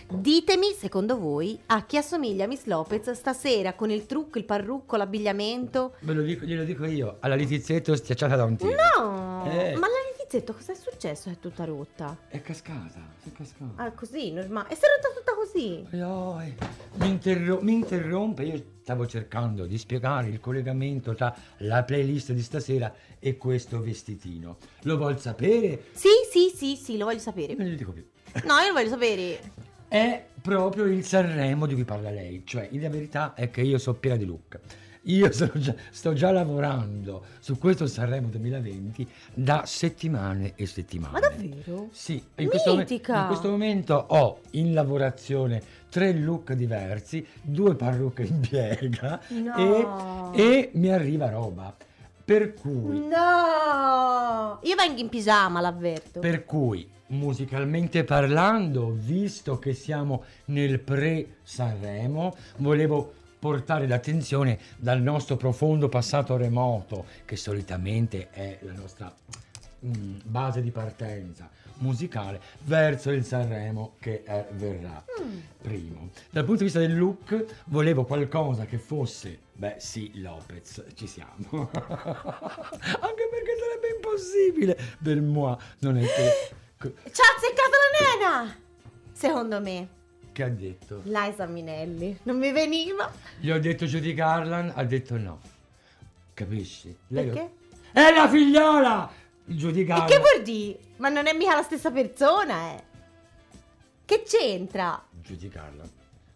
Ditemi, 0.09 0.73
secondo 0.77 1.17
voi, 1.17 1.57
a 1.67 1.85
chi 1.85 1.97
assomiglia 1.97 2.49
Miss 2.49 2.65
Lopez 2.65 3.09
stasera 3.13 3.75
con 3.75 3.93
il 3.93 4.05
trucco, 4.07 4.39
il 4.39 4.45
parrucco, 4.45 4.97
l'abbigliamento? 4.97 5.95
Ve 6.01 6.13
lo 6.13 6.23
dico, 6.23 6.45
glielo 6.45 6.65
dico 6.65 6.85
io, 6.87 7.19
alla 7.21 7.37
Litizzetto 7.37 7.95
schiacciata 7.95 8.35
da 8.35 8.43
un 8.43 8.57
tiro. 8.57 8.75
No! 8.99 9.45
Eh. 9.45 9.77
Ma 9.77 9.87
la 9.87 10.11
Letizzetto 10.33 10.55
cosa 10.55 10.71
è 10.71 10.77
successo? 10.77 11.29
È 11.29 11.41
tutta 11.41 11.65
rotta. 11.65 12.17
È 12.29 12.41
cascata, 12.41 13.01
è 13.25 13.33
cascata. 13.33 13.83
Ah, 13.83 13.91
così, 13.91 14.31
normale. 14.31 14.69
E 14.69 14.77
si 14.77 14.83
è 14.83 14.87
rotta 14.87 15.09
tutta 15.19 15.35
così. 15.35 15.85
Ai, 16.01 16.55
Mi, 16.99 17.09
interro- 17.09 17.61
mi 17.63 17.73
interrompe, 17.73 18.45
io 18.45 18.65
stavo 18.83 19.09
cercando 19.09 19.67
di 19.67 19.77
spiegare 19.77 20.29
il 20.29 20.39
collegamento 20.39 21.17
tra 21.17 21.35
la 21.59 21.83
playlist 21.83 22.31
di 22.31 22.43
stasera 22.43 22.95
e 23.19 23.37
questo 23.37 23.81
vestitino. 23.81 24.59
Lo 24.83 24.97
vuol 24.99 25.19
sapere? 25.19 25.87
Sì, 25.95 26.11
sì, 26.31 26.53
sì, 26.55 26.77
sì, 26.77 26.97
lo 26.97 27.07
voglio 27.07 27.19
sapere. 27.19 27.55
Non 27.55 27.67
gli 27.67 27.75
dico 27.75 27.91
più. 27.91 28.07
No, 28.45 28.57
io 28.59 28.69
lo 28.69 28.73
voglio 28.75 28.89
sapere. 28.91 29.41
È 29.89 30.27
proprio 30.41 30.85
il 30.85 31.05
Sanremo 31.05 31.67
di 31.67 31.75
cui 31.75 31.83
parla 31.85 32.11
lei, 32.11 32.43
cioè 32.47 32.69
la 32.71 32.89
verità 32.89 33.35
è 33.35 33.51
che 33.51 33.63
io 33.63 33.79
sono 33.79 33.97
piena 33.99 34.15
di 34.15 34.27
look. 34.27 34.61
Io 35.05 35.29
già- 35.31 35.75
sto 35.91 36.13
già 36.13 36.31
lavorando 36.31 37.25
su 37.41 37.57
questo 37.59 37.87
Sanremo 37.87 38.29
2020 38.29 39.09
da 39.35 39.63
settimane 39.67 40.53
e 40.57 40.67
settimane. 40.67 41.13
Ma 41.13 41.21
davvero? 41.21 41.89
Sì, 41.91 42.23
in 42.37 42.49
questo, 42.49 42.79
in 42.79 43.27
questo 43.27 43.49
momento 43.49 43.95
ho 44.09 44.41
in 44.53 44.75
lavorazione 44.75 45.63
tre 45.89 46.13
look 46.13 46.53
diversi, 46.53 47.27
due 47.41 47.75
parrucche 47.75 48.23
in 48.25 48.41
piega 48.41 49.21
No. 49.29 50.33
e, 50.35 50.41
e 50.43 50.71
mi 50.75 50.91
arriva 50.91 51.31
roba. 51.31 51.75
Per 52.23 52.55
cui, 52.55 52.99
No! 53.09 54.59
Io 54.63 54.77
vengo 54.77 55.01
in 55.01 55.09
pigiama, 55.09 55.61
l'avverto. 55.61 56.21
per 56.21 56.45
cui, 56.45 56.89
musicalmente 57.09 58.05
parlando, 58.05 58.91
visto 58.97 59.59
che 59.59 59.73
siamo 59.75 60.23
nel 60.47 60.79
pre-Sanremo, 60.79 62.37
volevo 62.59 63.15
portare 63.41 63.89
l'attenzione 63.89 64.59
dal 64.77 65.01
nostro 65.01 65.37
profondo 65.37 65.89
passato 65.89 66.37
remoto, 66.37 67.07
che 67.25 67.37
solitamente 67.37 68.29
è 68.31 68.59
la 68.61 68.73
nostra 68.73 69.13
mm, 69.85 70.19
base 70.25 70.61
di 70.61 70.71
partenza 70.71 71.49
musicale, 71.79 72.41
verso 72.65 73.11
il 73.11 73.25
Sanremo 73.25 73.95
che 73.99 74.23
eh, 74.27 74.45
verrà 74.51 75.03
primo. 75.61 76.11
Dal 76.31 76.45
punto 76.45 76.59
di 76.59 76.65
vista 76.65 76.81
del 76.81 76.97
look, 76.97 77.45
volevo 77.67 78.05
qualcosa 78.05 78.67
che 78.67 78.79
fosse, 78.79 79.39
beh 79.55 79.77
sì, 79.79 80.21
Lopez, 80.21 80.85
ci 80.95 81.07
siamo. 81.07 81.71
Anche 81.73 83.29
perché 83.31 83.57
sarebbe 83.59 83.95
impossibile 83.97 84.79
per 85.03 85.21
moi 85.23 85.57
non 85.79 85.97
essere... 85.97 86.59
Ci 86.79 86.87
ha 86.87 87.37
azzeccato 87.37 87.77
la 87.81 88.45
nena! 88.45 88.57
Secondo 89.13 89.61
me, 89.61 89.89
Che 90.41 90.47
ha 90.47 90.49
detto? 90.49 91.03
Liza 91.05 91.45
Minelli. 91.45 92.19
Non 92.23 92.39
mi 92.39 92.51
veniva. 92.51 93.13
Gli 93.39 93.51
ho 93.51 93.61
detto 93.61 93.85
Judy 93.85 94.15
Garland, 94.15 94.73
ha 94.75 94.85
detto 94.85 95.19
no. 95.19 95.39
Capisci? 96.33 96.97
Lei 97.09 97.27
lo- 97.27 97.33
Perché? 97.35 97.51
È 97.93 98.11
la 98.15 98.27
figliola! 98.27 99.11
Judy 99.45 99.81
E 99.81 99.85
Garland. 99.85 100.11
che 100.11 100.17
vuol 100.19 100.43
dire? 100.43 100.79
Ma 100.97 101.11
non 101.11 101.27
è 101.27 101.35
mica 101.35 101.55
la 101.57 101.63
stessa 101.63 101.91
persona, 101.91 102.73
eh. 102.75 102.83
Che 104.07 104.23
c'entra? 104.27 105.03
Judy 105.11 105.49
Garland, 105.49 105.91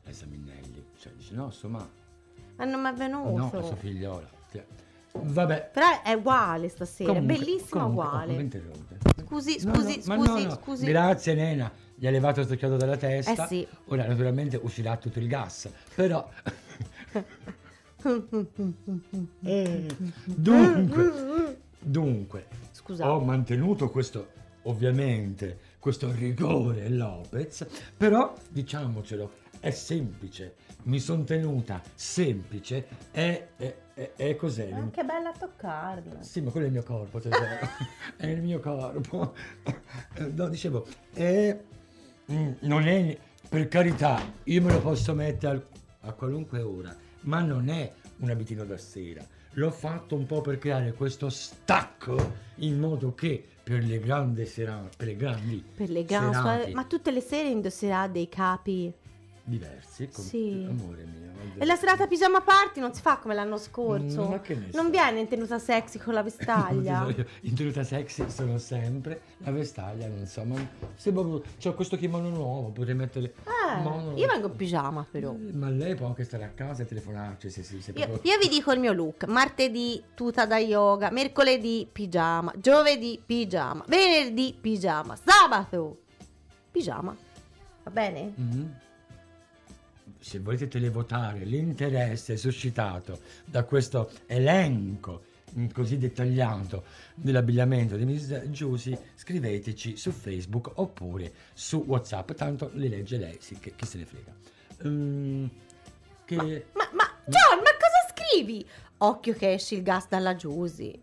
Liza 0.04 0.26
Minnelli. 0.26 0.84
Cioè, 1.00 1.12
dice 1.16 1.34
no, 1.34 1.46
insomma, 1.46 1.88
Ma 2.56 2.64
non 2.66 2.82
mi 2.82 2.88
è 2.88 2.90
no, 3.08 3.24
venuto. 3.24 3.58
è 3.58 3.62
sua 3.64 3.76
figliola. 3.76 4.28
Cioè, 4.52 4.64
Vabbè. 5.12 5.70
Però 5.72 6.02
è 6.02 6.12
uguale 6.12 6.68
stasera, 6.68 7.10
Comunque- 7.10 7.34
è 7.36 7.38
bellissima 7.38 7.82
comunque- 7.84 8.04
uguale. 8.06 8.36
oh. 8.36 9.24
Scusi, 9.24 9.64
No, 9.64 9.74
scusi, 9.74 10.02
no, 10.04 10.16
ma 10.16 10.24
scusi, 10.26 10.42
no, 10.42 10.48
no. 10.50 10.60
scusi. 10.62 10.84
Grazie 10.86 11.34
Nena, 11.34 11.72
gli 12.04 12.06
ha 12.06 12.10
levato 12.10 12.42
sto 12.42 12.54
chiodo 12.56 12.76
dalla 12.76 12.98
testa. 12.98 13.44
Eh 13.44 13.46
sì. 13.46 13.66
Ora 13.86 14.06
naturalmente 14.06 14.60
uscirà 14.62 14.98
tutto 14.98 15.18
il 15.20 15.26
gas, 15.26 15.70
però... 15.94 16.28
Eh, 19.40 19.86
dunque, 20.26 21.58
dunque, 21.78 22.46
Scusate. 22.72 23.08
ho 23.08 23.20
mantenuto 23.20 23.88
questo, 23.88 24.28
ovviamente, 24.64 25.58
questo 25.78 26.12
rigore 26.12 26.90
Lopez, 26.90 27.66
però 27.96 28.34
diciamocelo, 28.50 29.30
è 29.60 29.70
semplice, 29.70 30.56
mi 30.82 31.00
sono 31.00 31.24
tenuta 31.24 31.80
semplice, 31.94 32.86
è, 33.12 33.46
è, 33.56 33.76
è, 33.94 34.12
è 34.14 34.36
cos'è? 34.36 34.70
Anche 34.70 35.02
bella 35.04 35.30
a 35.30 35.34
toccarla. 35.38 36.22
Sì, 36.22 36.42
ma 36.42 36.50
quello 36.50 36.66
è 36.66 36.68
il 36.68 36.74
mio 36.74 36.82
corpo, 36.82 37.18
tesoro. 37.18 37.46
è 38.18 38.26
il 38.26 38.42
mio 38.42 38.60
corpo. 38.60 39.32
No, 40.34 40.48
dicevo, 40.48 40.86
è, 41.12 41.58
non 42.26 42.86
è, 42.86 43.18
per 43.48 43.68
carità, 43.68 44.20
io 44.44 44.62
me 44.62 44.72
lo 44.72 44.80
posso 44.80 45.14
mettere 45.14 45.66
a 46.00 46.12
qualunque 46.12 46.60
ora, 46.60 46.94
ma 47.20 47.40
non 47.40 47.68
è 47.68 47.92
un 48.18 48.30
abitino 48.30 48.64
da 48.64 48.78
sera. 48.78 49.26
L'ho 49.56 49.70
fatto 49.70 50.16
un 50.16 50.26
po' 50.26 50.40
per 50.40 50.58
creare 50.58 50.92
questo 50.94 51.28
stacco 51.30 52.32
in 52.56 52.78
modo 52.78 53.14
che 53.14 53.42
per 53.62 53.82
le 53.84 53.98
grandi 54.00 54.46
serate, 54.46 54.96
per 54.96 55.06
le 55.06 55.16
grandi 55.16 55.64
Per 55.74 55.88
le 55.88 56.04
serate 56.06 56.72
Ma 56.74 56.84
tutte 56.84 57.10
le 57.10 57.20
sere 57.20 57.48
indosserà 57.48 58.08
dei 58.08 58.28
capi. 58.28 58.92
Diversi, 59.46 60.08
con- 60.08 60.24
Sì. 60.24 60.66
amore 60.68 61.04
mio. 61.04 61.22
E 61.58 61.66
la 61.66 61.76
serata 61.76 62.06
pigiama 62.06 62.40
party 62.40 62.80
non 62.80 62.94
si 62.94 63.02
fa 63.02 63.18
come 63.18 63.34
l'anno 63.34 63.58
scorso. 63.58 64.26
Mm, 64.26 64.30
ma 64.30 64.40
che 64.40 64.54
ne 64.54 64.68
non 64.72 64.84
so. 64.86 64.90
viene 64.90 65.20
in 65.20 65.28
tenuta 65.28 65.58
sexy 65.58 65.98
con 65.98 66.14
la 66.14 66.22
vestaglia. 66.24 67.06
In 67.42 67.54
tenuta 67.54 67.84
sexy 67.84 68.30
sono 68.30 68.56
sempre 68.58 69.20
la 69.38 69.50
vestaglia, 69.50 70.08
non 70.08 70.24
so, 70.26 70.42
ma 70.44 70.56
se 70.94 71.12
proprio 71.12 71.42
c'ho 71.60 71.74
questo 71.74 71.96
kimono 71.98 72.30
nuovo, 72.30 72.70
potrei 72.70 72.94
mettere 72.94 73.34
Eh, 73.44 73.82
ma- 73.82 74.12
io 74.14 74.26
vengo 74.26 74.46
in 74.46 74.56
pigiama 74.56 75.06
però. 75.08 75.34
Ma 75.52 75.68
lei 75.68 75.94
può 75.94 76.06
anche 76.06 76.24
stare 76.24 76.44
a 76.44 76.48
casa 76.48 76.82
e 76.82 76.86
telefonarci 76.86 77.50
se 77.50 77.62
si 77.62 77.82
se 77.82 77.92
Io, 77.94 78.06
proprio- 78.06 78.32
io 78.32 78.38
vi 78.38 78.48
dico 78.48 78.72
il 78.72 78.80
mio 78.80 78.92
look: 78.92 79.24
martedì 79.26 80.02
tuta 80.14 80.46
da 80.46 80.56
yoga, 80.56 81.10
mercoledì 81.10 81.86
pigiama, 81.92 82.52
giovedì 82.56 83.20
pigiama, 83.24 83.84
venerdì 83.88 84.56
pigiama, 84.58 85.14
sabato 85.16 85.98
pigiama. 86.70 87.14
Va 87.82 87.90
bene? 87.90 88.32
Mhm. 88.34 88.74
Se 90.24 90.38
volete 90.38 90.68
televotare 90.68 91.40
l'interesse 91.40 92.38
suscitato 92.38 93.20
da 93.44 93.64
questo 93.64 94.10
elenco 94.24 95.24
mm, 95.54 95.66
così 95.74 95.98
dettagliato 95.98 96.84
dell'abbigliamento 97.14 97.94
di 97.96 98.06
Miss 98.06 98.34
Giusy, 98.44 98.96
scriveteci 99.14 99.98
su 99.98 100.12
Facebook 100.12 100.70
oppure 100.76 101.30
su 101.52 101.84
WhatsApp, 101.86 102.32
tanto 102.32 102.70
li 102.72 102.88
legge 102.88 103.18
lei, 103.18 103.36
sì, 103.38 103.58
che, 103.58 103.74
chi 103.76 103.84
se 103.84 103.98
ne 103.98 104.06
frega. 104.06 104.32
Mm, 104.88 105.46
che... 106.24 106.66
Ma, 106.72 106.88
ma, 106.92 107.04
John, 107.26 107.58
ma 107.58 107.70
cosa 107.78 108.14
scrivi? 108.14 108.66
Occhio 108.96 109.34
che 109.34 109.52
esci 109.52 109.74
il 109.74 109.82
gas 109.82 110.08
dalla 110.08 110.34
Giusy. 110.34 110.98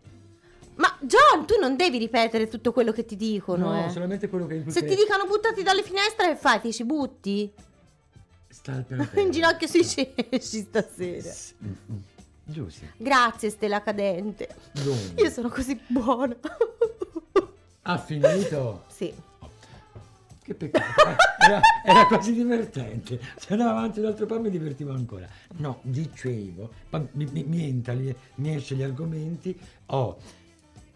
Ma 0.77 0.97
John, 0.99 1.45
tu 1.45 1.59
non 1.59 1.75
devi 1.75 1.99
ripetere 1.99 2.47
tutto 2.47 2.71
quello 2.71 2.91
che 2.91 3.05
ti 3.05 3.15
dicono, 3.15 3.71
no, 3.71 3.85
eh. 3.85 3.89
solamente 3.91 4.29
quello 4.29 4.47
che 4.47 4.63
Se 4.65 4.83
ti 4.83 4.95
dicono 4.95 5.27
buttati 5.27 5.61
dalle 5.61 5.83
finestre, 5.83 6.29
che 6.29 6.35
fai? 6.35 6.59
Ti 6.59 6.73
ci 6.73 6.85
butti? 6.85 7.53
Sta. 8.51 8.83
In 9.19 9.31
ginocchio 9.31 9.67
si 9.67 9.79
esci 9.79 10.59
stasera. 10.61 11.29
S- 11.29 11.53
mm. 11.63 11.97
Giusy, 12.43 12.87
Grazie, 12.97 13.49
Stella 13.49 13.81
Cadente. 13.81 14.55
dove? 14.83 15.13
Io 15.21 15.29
sono 15.29 15.49
così 15.49 15.79
buona. 15.87 16.35
Ha 17.83 17.97
finito? 17.97 18.83
sì. 18.89 19.11
Che 20.43 20.53
peccato, 20.53 21.07
eh. 21.07 21.15
era, 21.45 21.61
era 21.83 22.05
quasi 22.05 22.33
divertente. 22.33 23.19
Se 23.37 23.53
andavo 23.53 23.71
avanti 23.71 23.99
un 23.99 24.05
altro 24.05 24.27
po' 24.27 24.39
mi 24.39 24.51
divertivo 24.51 24.91
ancora. 24.91 25.27
No, 25.57 25.79
dicevo, 25.81 26.71
mi, 27.13 27.25
mi, 27.31 27.43
mi 27.43 27.63
entra, 27.63 27.93
mi 27.93 28.55
esce 28.55 28.75
gli 28.75 28.83
argomenti. 28.83 29.59
Ho 29.87 30.17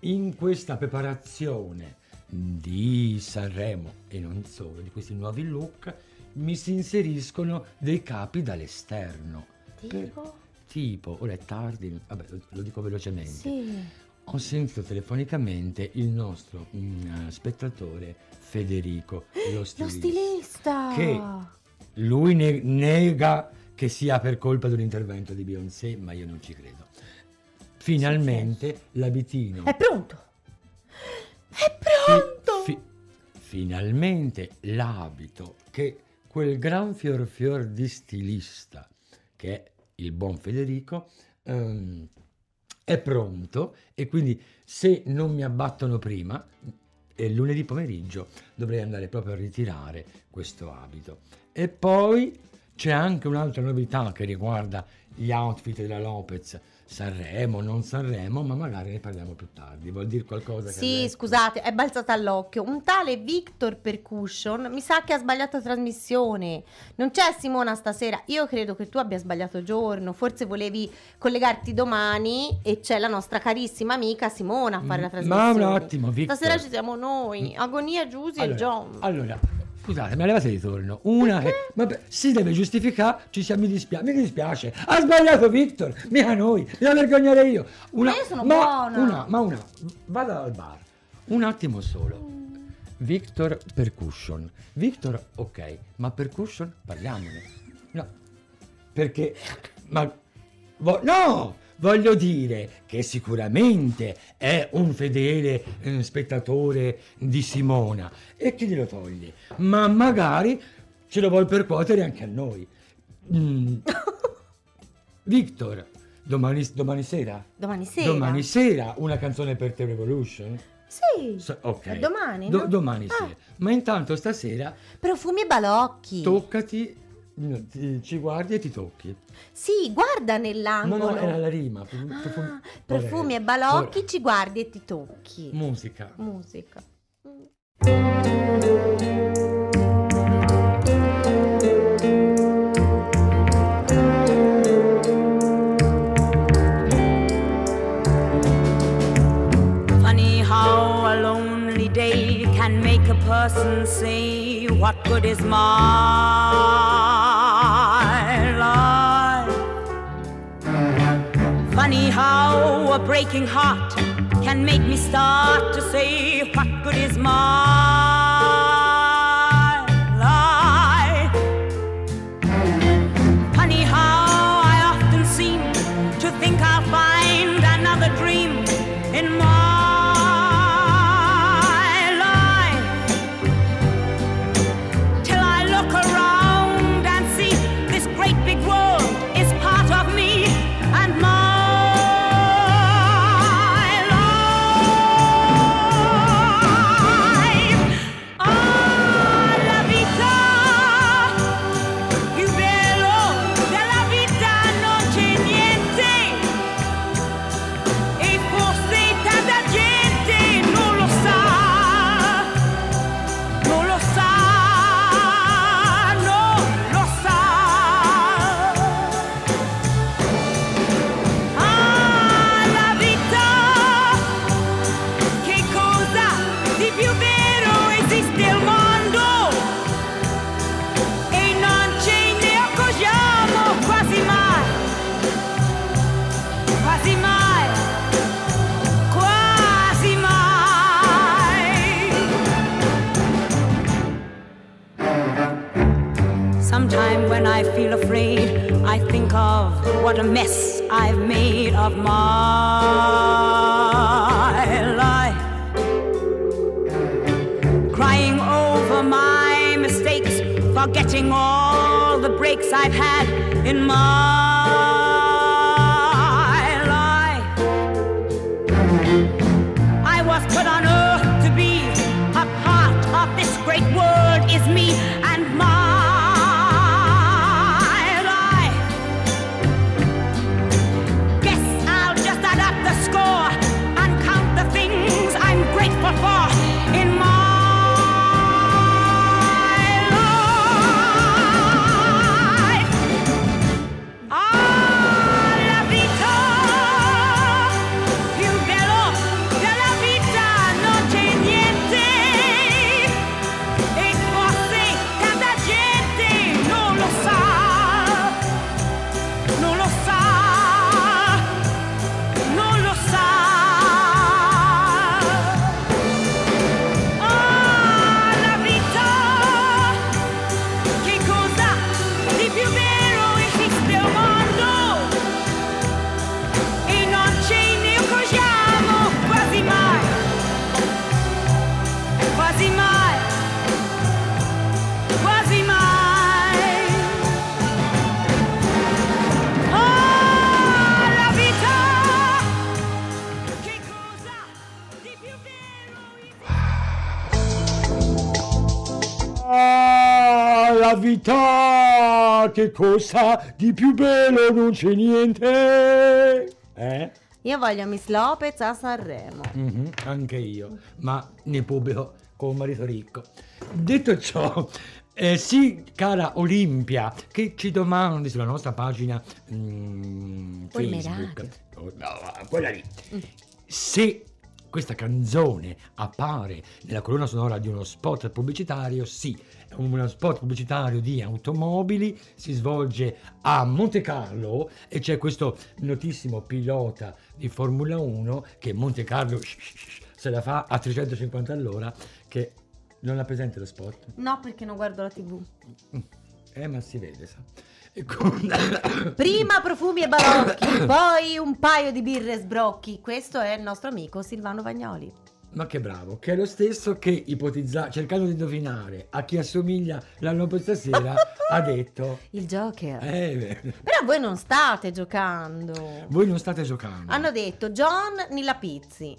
in 0.02 0.36
questa 0.36 0.78
preparazione 0.78 1.96
di 2.28 3.18
Sanremo 3.20 3.94
e 4.08 4.20
non 4.20 4.46
solo, 4.46 4.82
di 4.82 4.90
questi 4.92 5.14
nuovi 5.14 5.44
look, 5.44 5.94
mi 6.36 6.56
si 6.56 6.72
inseriscono 6.74 7.66
dei 7.78 8.02
capi 8.04 8.42
dall'esterno. 8.42 9.46
Per- 9.80 9.90
Tipo? 9.90 10.38
tipo, 10.68 11.18
ora 11.22 11.34
è 11.34 11.38
tardi, 11.38 11.98
vabbè, 12.08 12.26
lo, 12.30 12.40
lo 12.50 12.62
dico 12.62 12.82
velocemente. 12.82 13.30
Sì. 13.32 14.04
Ho 14.30 14.38
sentito 14.40 14.82
telefonicamente 14.82 15.92
il 15.94 16.08
nostro 16.08 16.68
mm, 16.76 17.28
spettatore 17.28 18.16
Federico, 18.40 19.26
lo 19.52 19.60
Lo 19.60 19.64
stilista. 19.64 19.98
stilista. 20.00 20.94
Che 20.96 21.22
lui 22.02 22.34
ne- 22.36 22.62
nega 22.62 23.52
che 23.76 23.88
sia 23.88 24.20
per 24.20 24.38
colpa 24.38 24.68
dell'intervento 24.68 25.34
di 25.34 25.44
Beyoncé, 25.44 25.96
ma 25.96 26.12
io 26.14 26.26
non 26.26 26.42
ci 26.42 26.54
credo. 26.54 26.88
Finalmente 27.78 28.82
l'abitino. 28.94 29.64
È 29.66 29.76
pronto. 29.76 30.24
È 31.50 31.54
fi- 31.54 31.88
pronto. 32.06 32.64
fi- 32.66 32.78
finalmente 33.40 34.50
l'abito 34.62 35.56
che 35.70 36.00
quel 36.36 36.60
gran 36.60 36.94
fior 36.94 37.28
fior 37.28 37.64
di 37.64 37.88
stilista, 37.88 38.86
che 39.38 39.54
è 39.54 39.72
il 39.96 40.12
buon 40.12 40.38
Federico, 40.38 41.08
ehm, 41.44 42.10
è 42.84 42.98
pronto 42.98 43.78
e 43.94 44.10
quindi 44.10 44.42
se 44.66 45.04
non 45.06 45.34
mi 45.34 45.46
abbattono 45.46 45.98
prima, 45.98 46.46
e 47.16 47.30
lunedì 47.30 47.64
pomeriggio 47.64 48.28
dovrei 48.54 48.82
andare 48.82 49.08
proprio 49.08 49.32
a 49.32 49.38
ritirare 49.38 50.06
questo 50.30 50.74
abito. 50.74 51.20
E 51.54 51.70
poi 51.70 52.38
c'è 52.76 52.92
anche 52.92 53.30
un'altra 53.30 53.62
novità 53.62 54.12
che 54.12 54.26
riguarda 54.26 54.86
gli 55.16 55.32
outfit 55.32 55.78
della 55.78 56.02
Lopez, 56.02 56.60
Sanremo, 56.88 57.62
non 57.62 57.82
Sanremo, 57.82 58.44
ma 58.44 58.54
magari 58.54 58.92
ne 58.92 59.00
parliamo 59.00 59.34
più 59.34 59.48
tardi. 59.54 59.90
Vuol 59.90 60.06
dire 60.06 60.24
qualcosa? 60.24 60.70
Sì, 60.70 61.08
scusate, 61.10 61.62
è 61.62 61.72
balzata 61.72 62.14
all'occhio. 62.14 62.62
Un 62.64 62.84
tale 62.84 63.18
Victor 63.18 63.76
Percussion 63.78 64.70
mi 64.72 64.82
sa 64.82 65.02
che 65.04 65.14
ha 65.14 65.18
sbagliato 65.18 65.60
trasmissione. 65.62 66.64
Non 66.96 67.10
c'è 67.10 67.36
Simona 67.38 67.74
stasera. 67.74 68.22
Io 68.28 68.46
credo 68.46 68.76
che 68.76 68.88
tu 68.88 69.00
abbia 69.00 69.18
sbagliato 69.18 69.64
giorno. 69.64 70.14
Forse 70.14 70.46
volevi 70.46 70.90
collegarti 71.18 71.74
domani 71.74 72.60
e 72.62 72.80
c'è 72.80 73.00
la 73.00 73.08
nostra 73.08 73.40
carissima 73.40 73.96
amica 73.96 74.30
Simona 74.30 74.78
a 74.78 74.82
fare 74.84 75.02
la 75.02 75.08
Mm, 75.08 75.10
trasmissione. 75.12 75.60
ma 75.60 75.68
un 75.70 75.76
attimo, 75.76 76.12
Victor. 76.12 76.36
Stasera 76.38 76.60
ci 76.62 76.70
siamo 76.70 76.96
noi, 76.96 77.56
Agonia, 77.58 78.08
Giusy 78.08 78.40
e 78.40 78.44
Allora, 78.44 78.58
John. 78.58 78.98
allora, 79.00 79.40
scusate, 79.86 80.16
me 80.16 80.26
levate 80.26 80.50
di 80.50 80.60
torno. 80.60 81.00
Una 81.04 81.40
che 81.42 81.70
vabbè, 81.76 82.02
si 82.08 82.32
deve 82.32 82.52
giustificare, 82.52 83.26
ci 83.30 83.44
siamo, 83.44 83.62
mi, 83.62 83.68
dispia- 83.68 84.02
mi 84.02 84.14
dispiace. 84.14 84.74
Ha 84.86 85.00
sbagliato 85.00 85.48
Victor, 85.50 85.94
mica 86.10 86.34
noi, 86.34 86.64
mi 86.64 86.94
vergognare 86.94 87.48
io. 87.48 87.66
Una, 87.92 88.12
Ma 88.12 88.18
io 88.18 88.26
sono 88.26 88.44
ma 88.44 88.56
buona. 88.56 88.98
Una, 88.98 89.26
ma 89.28 89.40
una, 89.40 89.64
vada 90.06 90.42
al 90.42 90.52
bar. 90.52 90.78
Un 91.26 91.44
attimo 91.44 91.82
solo. 91.82 92.34
Victor 92.98 93.60
Percussion. 93.74 94.50
Victor, 94.74 95.24
ok, 95.36 95.78
ma 95.98 96.10
Percussion 96.12 96.74
parliamone. 96.84 97.44
No, 97.92 98.08
perché, 98.92 99.36
ma, 99.90 100.12
vo- 100.78 101.00
no, 101.04 101.56
voglio 101.78 102.16
dire 102.16 102.84
che 102.86 103.02
sicuramente 103.02 104.16
è 104.38 104.70
un 104.74 104.94
fedele 104.94 105.64
eh, 105.82 106.04
spettatore 106.04 107.00
di 107.18 107.42
Simona 107.42 108.12
e 108.38 108.56
chi 108.56 108.68
glielo 108.68 108.86
toglie, 108.86 109.34
ma 109.58 109.88
magari 109.88 110.62
ce 111.08 111.20
lo 111.22 111.30
vuol 111.30 111.46
percuotere 111.46 112.04
anche 112.04 112.24
a 112.24 112.28
noi. 112.28 112.68
Mm. 113.34 113.76
Victor, 115.24 115.86
domani, 116.24 116.68
domani 116.74 117.04
sera? 117.04 117.44
Domani 117.56 117.86
sera. 117.86 118.12
Domani 118.12 118.44
sera 118.44 118.94
una 118.98 119.18
canzone 119.18 119.56
per 119.56 119.74
The 119.74 119.86
Revolution? 119.86 120.60
Sì. 120.88 121.40
So- 121.40 121.58
ok. 121.62 121.86
È 121.88 122.00
domani, 122.00 122.50
Do- 122.50 122.60
no? 122.60 122.68
domani 122.68 123.06
Ah. 123.08 123.14
sera. 123.24 123.36
Ma 123.58 123.72
intanto 123.72 124.16
stasera 124.16 124.74
Profumi 125.00 125.42
e 125.42 125.46
balocchi. 125.48 126.22
toccati, 126.22 126.96
ti- 127.70 128.02
ci 128.02 128.18
guardi 128.18 128.54
e 128.56 128.60
ti 128.60 128.72
tocchi. 128.72 129.16
Sì, 129.52 129.92
guarda 129.94 130.38
No, 130.38 130.44
nell'angolo. 130.44 131.10
no, 131.12 131.18
era 131.18 131.38
la 131.38 131.50
rima. 131.50 131.82
Ah, 131.82 131.86
Profumi, 131.86 132.60
profumi 132.86 133.36
e 133.36 133.42
balocchi, 133.42 134.06
ci 134.08 134.20
guardi 134.22 134.62
e 134.62 134.70
ti 134.70 134.82
tocchi. 134.86 135.50
Musica. 135.52 136.12
Musica. 136.16 136.82
Funny 150.04 150.40
how 150.40 151.06
a 151.12 151.16
lonely 151.22 151.88
day 151.90 152.44
can 152.58 152.82
make 152.82 153.08
a 153.10 153.16
person 153.26 153.86
say, 153.86 154.45
What 154.80 155.02
good 155.06 155.24
is 155.24 155.40
my 155.42 156.52
life? 158.58 159.56
Funny 161.74 162.10
how 162.10 162.92
a 162.92 163.00
breaking 163.00 163.48
heart 163.48 163.94
can 164.44 164.66
make 164.66 164.82
me 164.82 164.98
start 164.98 165.74
to 165.76 165.82
say, 165.82 166.52
What 166.52 166.68
good 166.84 166.96
is 166.96 167.18
my 167.18 168.15
che 352.56 352.72
cosa 352.72 353.54
di 353.58 353.74
più 353.74 353.94
bello 353.94 354.50
non 354.50 354.72
c'è 354.72 354.94
niente. 354.94 356.56
Eh? 356.74 357.12
Io 357.42 357.58
voglio 357.58 357.86
Miss 357.86 358.08
Lopez 358.08 358.62
a 358.62 358.74
Sanremo. 358.74 359.42
Mhm, 359.52 359.90
anche 360.06 360.38
io, 360.38 360.78
ma 361.00 361.30
ne 361.44 361.64
pubblico 361.64 362.14
con 362.38 362.52
un 362.52 362.56
marito 362.56 362.86
ricco. 362.86 363.24
Detto 363.74 364.18
ciò, 364.18 364.70
eh, 365.14 365.38
sì, 365.38 365.84
cara 365.94 366.40
Olimpia, 366.40 367.14
che 367.30 367.56
ci 367.58 367.72
domandi 367.72 368.30
sulla 368.30 368.46
nostra 368.46 368.72
pagina 368.72 369.22
mm, 369.54 370.68
Facebook, 370.68 371.48
Oh, 371.76 371.92
no, 371.98 372.08
quella 372.48 372.70
lì, 372.70 372.82
se 373.66 374.24
questa 374.76 374.94
canzone 374.94 375.78
appare 375.94 376.62
nella 376.82 377.00
colonna 377.00 377.28
sonora 377.28 377.60
di 377.60 377.70
uno 377.70 377.86
spot 377.86 378.30
pubblicitario, 378.30 379.06
sì, 379.06 379.34
è 379.70 379.74
uno 379.76 380.06
spot 380.06 380.40
pubblicitario 380.40 381.00
di 381.00 381.22
automobili, 381.22 382.20
si 382.36 382.52
svolge 382.52 383.20
a 383.44 383.64
Monte 383.64 384.02
Carlo 384.02 384.70
e 384.90 385.00
c'è 385.00 385.18
questo 385.18 385.58
notissimo 385.78 386.42
pilota 386.42 387.16
di 387.38 387.48
Formula 387.48 387.98
1 387.98 388.46
che 388.60 388.74
Monte 388.74 389.06
Carlo 389.06 389.40
se 390.14 390.30
la 390.30 390.42
fa 390.42 390.66
a 390.68 390.78
350 390.78 391.54
all'ora 391.54 391.94
che 392.28 392.52
non 393.00 393.18
ha 393.18 393.24
presente 393.24 393.60
lo 393.60 393.66
spot. 393.66 394.08
No, 394.16 394.42
perché 394.42 394.66
non 394.66 394.76
guardo 394.76 395.04
la 395.04 395.10
TV. 395.10 395.42
Eh, 396.52 396.68
ma 396.68 396.82
si 396.82 396.98
vede, 396.98 397.26
sa. 397.26 397.38
Prima 399.16 399.62
profumi 399.62 400.04
e 400.04 400.08
balocchi, 400.10 400.68
poi 400.86 401.38
un 401.38 401.58
paio 401.58 401.94
di 401.94 402.02
birre 402.02 402.38
sbrocchi. 402.38 403.00
Questo 403.00 403.40
è 403.40 403.56
il 403.56 403.62
nostro 403.62 403.90
amico 403.90 404.22
Silvano 404.22 404.62
Vagnoli. 404.62 405.10
Ma 405.54 405.66
che 405.66 405.80
bravo, 405.80 406.20
che 406.20 406.34
è 406.34 406.36
lo 406.36 406.46
stesso 406.46 407.00
che 407.00 407.10
ipotizza, 407.10 407.90
cercando 407.90 408.26
di 408.26 408.32
indovinare 408.32 409.08
a 409.12 409.24
chi 409.24 409.38
assomiglia 409.38 410.04
l'anno 410.20 410.46
per 410.46 410.60
stasera, 410.60 411.16
ha 411.50 411.62
detto... 411.62 412.20
Il 412.32 412.46
Joker. 412.46 413.02
Eh, 413.02 413.62
Però 413.82 414.04
voi 414.04 414.20
non 414.20 414.36
state 414.36 414.92
giocando. 414.92 416.06
voi 416.10 416.28
non 416.28 416.38
state 416.38 416.64
giocando. 416.64 417.10
Hanno 417.14 417.32
detto 417.32 417.70
John 417.70 418.26
Nilla 418.32 418.56
Pizzi. 418.56 419.18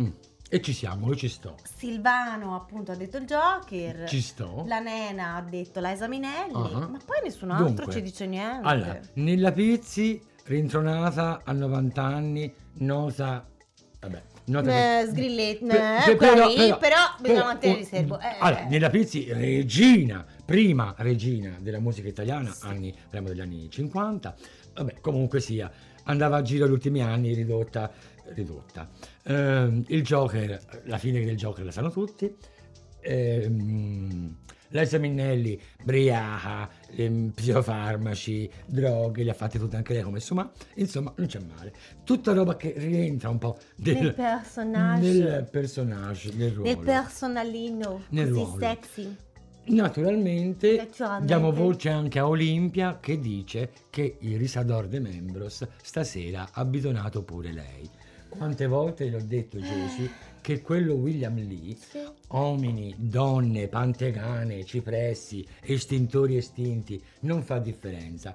Mm. 0.00 0.08
E 0.52 0.60
ci 0.60 0.72
siamo, 0.72 1.06
io 1.06 1.14
ci 1.14 1.28
sto. 1.28 1.54
Silvano 1.62 2.56
appunto 2.56 2.90
ha 2.90 2.96
detto 2.96 3.18
il 3.18 3.24
Joker. 3.24 4.08
Ci 4.08 4.20
sto. 4.20 4.64
La 4.66 4.80
nena 4.80 5.36
ha 5.36 5.42
detto 5.42 5.78
la 5.78 5.92
Esaminelli. 5.92 6.52
Ah. 6.54 6.88
Ma 6.88 6.98
poi 7.04 7.20
nessun 7.22 7.52
altro 7.52 7.66
Dunque, 7.66 7.92
ci 7.92 8.02
dice 8.02 8.26
niente. 8.26 8.66
Allora, 8.66 8.98
Nella 9.14 9.52
Pizzi, 9.52 10.20
rintronata 10.46 11.42
a 11.44 11.52
90 11.52 12.02
anni, 12.02 12.52
nota... 12.78 13.46
Vabbè, 14.00 14.22
nota... 14.46 15.00
Eh, 15.00 15.06
sgrilletti, 15.06 15.66
Per- 15.66 15.76
eh, 15.76 16.00
per- 16.04 16.16
quella 16.16 16.46
lì, 16.46 16.76
però, 16.80 16.96
bisogna 17.20 17.34
però, 17.34 17.44
mantenere 17.44 17.78
un- 17.78 17.84
riservo. 17.84 18.18
Eh, 18.18 18.36
allora, 18.40 18.62
eh. 18.64 18.68
Nella 18.68 18.90
Pizzi, 18.90 19.32
regina, 19.32 20.26
prima 20.44 20.94
regina 20.98 21.58
della 21.60 21.78
musica 21.78 22.08
italiana, 22.08 22.52
anni, 22.62 22.92
parliamo 22.92 23.28
degli 23.28 23.40
anni 23.40 23.70
50, 23.70 24.34
vabbè, 24.74 24.94
comunque 25.00 25.38
sia, 25.38 25.70
andava 26.04 26.38
a 26.38 26.42
giro 26.42 26.66
gli 26.66 26.72
ultimi 26.72 27.02
anni 27.02 27.34
ridotta, 27.34 27.88
ridotta. 28.34 28.88
Ehm, 29.24 29.84
il 29.88 30.02
Joker, 30.02 30.82
la 30.84 30.98
fine 30.98 31.24
del 31.24 31.36
Joker 31.36 31.64
la 31.64 31.70
sanno 31.70 31.90
tutti, 31.90 32.34
ehm, 33.00 34.36
Liza 34.72 34.98
Minnelli, 34.98 35.60
briaca, 35.82 36.68
ehm, 36.94 37.30
psicofarmaci, 37.34 38.48
droghe, 38.66 39.24
le 39.24 39.30
ha 39.30 39.34
fatte 39.34 39.58
tutte 39.58 39.74
anche 39.76 39.92
lei 39.94 40.02
come 40.02 40.18
insomma, 40.18 40.48
insomma 40.74 41.12
non 41.16 41.26
c'è 41.26 41.40
male. 41.40 41.72
Tutta 42.04 42.32
roba 42.32 42.56
che 42.56 42.74
rientra 42.76 43.30
un 43.30 43.38
po' 43.38 43.58
del, 43.74 43.96
Nel 43.96 44.14
personaggio. 44.14 45.06
nel 45.06 45.48
personaggio, 45.50 46.30
nel 46.36 46.52
ruolo. 46.52 46.68
Nel 46.68 46.78
personalino 46.84 48.02
Nel 48.10 48.28
così 48.30 48.40
ruolo. 48.44 48.58
sexy. 48.60 49.16
Naturalmente 49.62 50.76
Naturalmente. 50.76 51.26
diamo 51.26 51.52
voce 51.52 51.88
anche 51.90 52.18
a 52.18 52.26
Olimpia 52.26 52.98
che 53.00 53.18
dice 53.20 53.70
che 53.90 54.16
il 54.20 54.38
Risador 54.38 54.86
de 54.88 55.00
Membros 55.00 55.66
stasera 55.82 56.48
ha 56.52 56.64
bidonato 56.64 57.22
pure 57.22 57.52
lei. 57.52 57.88
Quante 58.30 58.66
volte 58.66 59.08
gli 59.08 59.14
ho 59.14 59.22
detto 59.22 59.58
Gesù 59.60 60.08
che 60.40 60.62
quello 60.62 60.94
William 60.94 61.34
Lee, 61.36 61.74
Sì. 61.76 61.98
uomini, 62.28 62.94
donne, 62.96 63.68
pantegane, 63.68 64.64
cipressi, 64.64 65.46
estintori 65.62 66.36
estinti, 66.36 67.02
non 67.20 67.42
fa 67.42 67.58
differenza. 67.58 68.34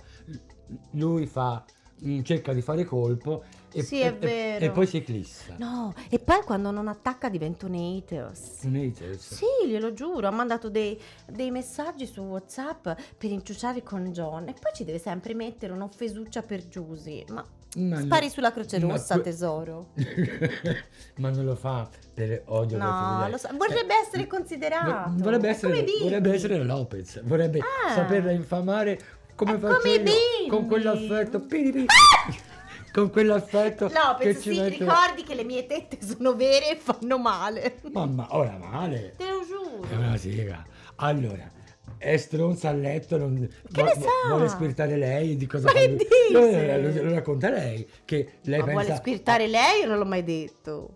Lui 0.92 1.26
fa, 1.26 1.64
mm, 2.06 2.22
cerca 2.22 2.54
di 2.54 2.62
fare 2.62 2.84
colpo 2.84 3.44
e, 3.72 3.82
Sì, 3.84 4.00
e- 4.02 4.18
e- 4.20 4.58
e 4.62 4.72
poi 4.72 4.86
si 4.86 4.98
eclissa. 4.98 5.56
No, 5.58 5.94
e 6.10 6.20
poi 6.20 6.42
quando 6.44 6.70
non 6.72 6.88
attacca 6.88 7.28
diventa 7.30 7.66
un 7.66 7.74
haters. 7.74 8.62
Un 8.64 8.76
haters. 8.76 9.34
Sì, 9.36 9.68
glielo 9.68 9.94
giuro, 9.94 10.28
ha 10.28 10.32
mandato 10.32 10.70
dei, 10.70 11.00
dei 11.30 11.50
messaggi 11.52 12.06
su 12.06 12.22
WhatsApp 12.22 12.84
per 13.18 13.32
inciuciare 13.32 13.82
con 13.82 14.12
John 14.12 14.48
e 14.48 14.54
poi 14.54 14.72
ci 14.76 14.84
deve 14.86 15.00
sempre 15.00 15.34
mettere 15.34 15.74
un'offesuccia 15.74 16.42
per 16.44 16.68
Giusy. 16.68 17.26
Ma 17.30 17.44
Ma 17.76 18.00
spari 18.00 18.30
sulla 18.30 18.52
Croce 18.52 18.80
Rossa, 18.80 19.16
que- 19.16 19.24
tesoro. 19.24 19.88
ma 21.18 21.30
non 21.30 21.46
lo 21.46 21.56
fa 21.56 21.88
per 22.14 22.44
odio 22.46 22.78
No, 22.78 23.28
lo 23.30 23.38
so, 23.38 23.50
vorrebbe 23.58 23.94
Eh, 23.94 24.02
essere 24.06 24.28
considerato. 24.28 25.12
vo- 25.12 25.24
Vorrebbe 25.24 25.50
essere, 25.50 25.86
vorrebbe 26.02 26.34
essere 26.34 26.64
Lopez, 26.64 27.22
vorrebbe 27.24 27.60
Ah. 27.60 27.94
saperla 27.94 28.32
infamare 28.32 29.00
come 29.36 29.56
È 29.56 29.60
faccio 29.60 29.80
come 29.80 29.94
io, 29.94 30.48
con 30.50 30.68
quell'affetto, 30.68 31.40
piri, 31.42 31.86
con 32.94 33.10
quell'affetto 33.10 33.90
No, 33.90 34.16
penso 34.18 34.40
sì, 34.40 34.58
mette... 34.60 34.78
ricordi 34.78 35.24
che 35.24 35.36
le 35.36 35.44
mie 35.44 35.66
tette 35.68 35.98
sono 36.02 36.34
vere 36.36 36.72
e 36.72 36.76
fanno 36.78 37.18
male. 37.18 37.76
Mamma, 37.92 38.28
ora 38.30 38.58
male, 38.58 39.16
Te 39.18 39.26
lo 39.30 39.44
giuro. 39.46 39.86
è 39.90 39.96
una 39.96 40.16
siga. 40.16 40.66
Allora, 40.98 41.52
è 41.98 42.18
stronza 42.18 42.70
a 42.70 42.74
letto, 42.74 43.18
non... 43.18 43.48
Che 43.72 43.82
ne 43.84 43.94
sa? 43.94 44.28
vuole 44.30 44.48
squirtare 44.50 44.96
lei 44.98 45.36
di 45.38 45.46
cosa 45.48 45.66
Ma 45.66 45.72
fa 45.72 45.80
che 45.80 45.88
lui? 46.32 46.32
no, 46.32 46.78
lo, 46.82 47.04
lo 47.04 47.14
racconta 47.14 47.50
lei, 47.50 47.88
che 48.06 48.34
lei 48.44 48.60
Ma 48.60 48.66
pensa... 48.66 48.82
vuole 48.82 48.96
squirtare 48.98 49.48
lei? 49.48 49.86
Non 49.86 49.98
l'ho 49.98 50.06
mai 50.06 50.24
detto. 50.24 50.96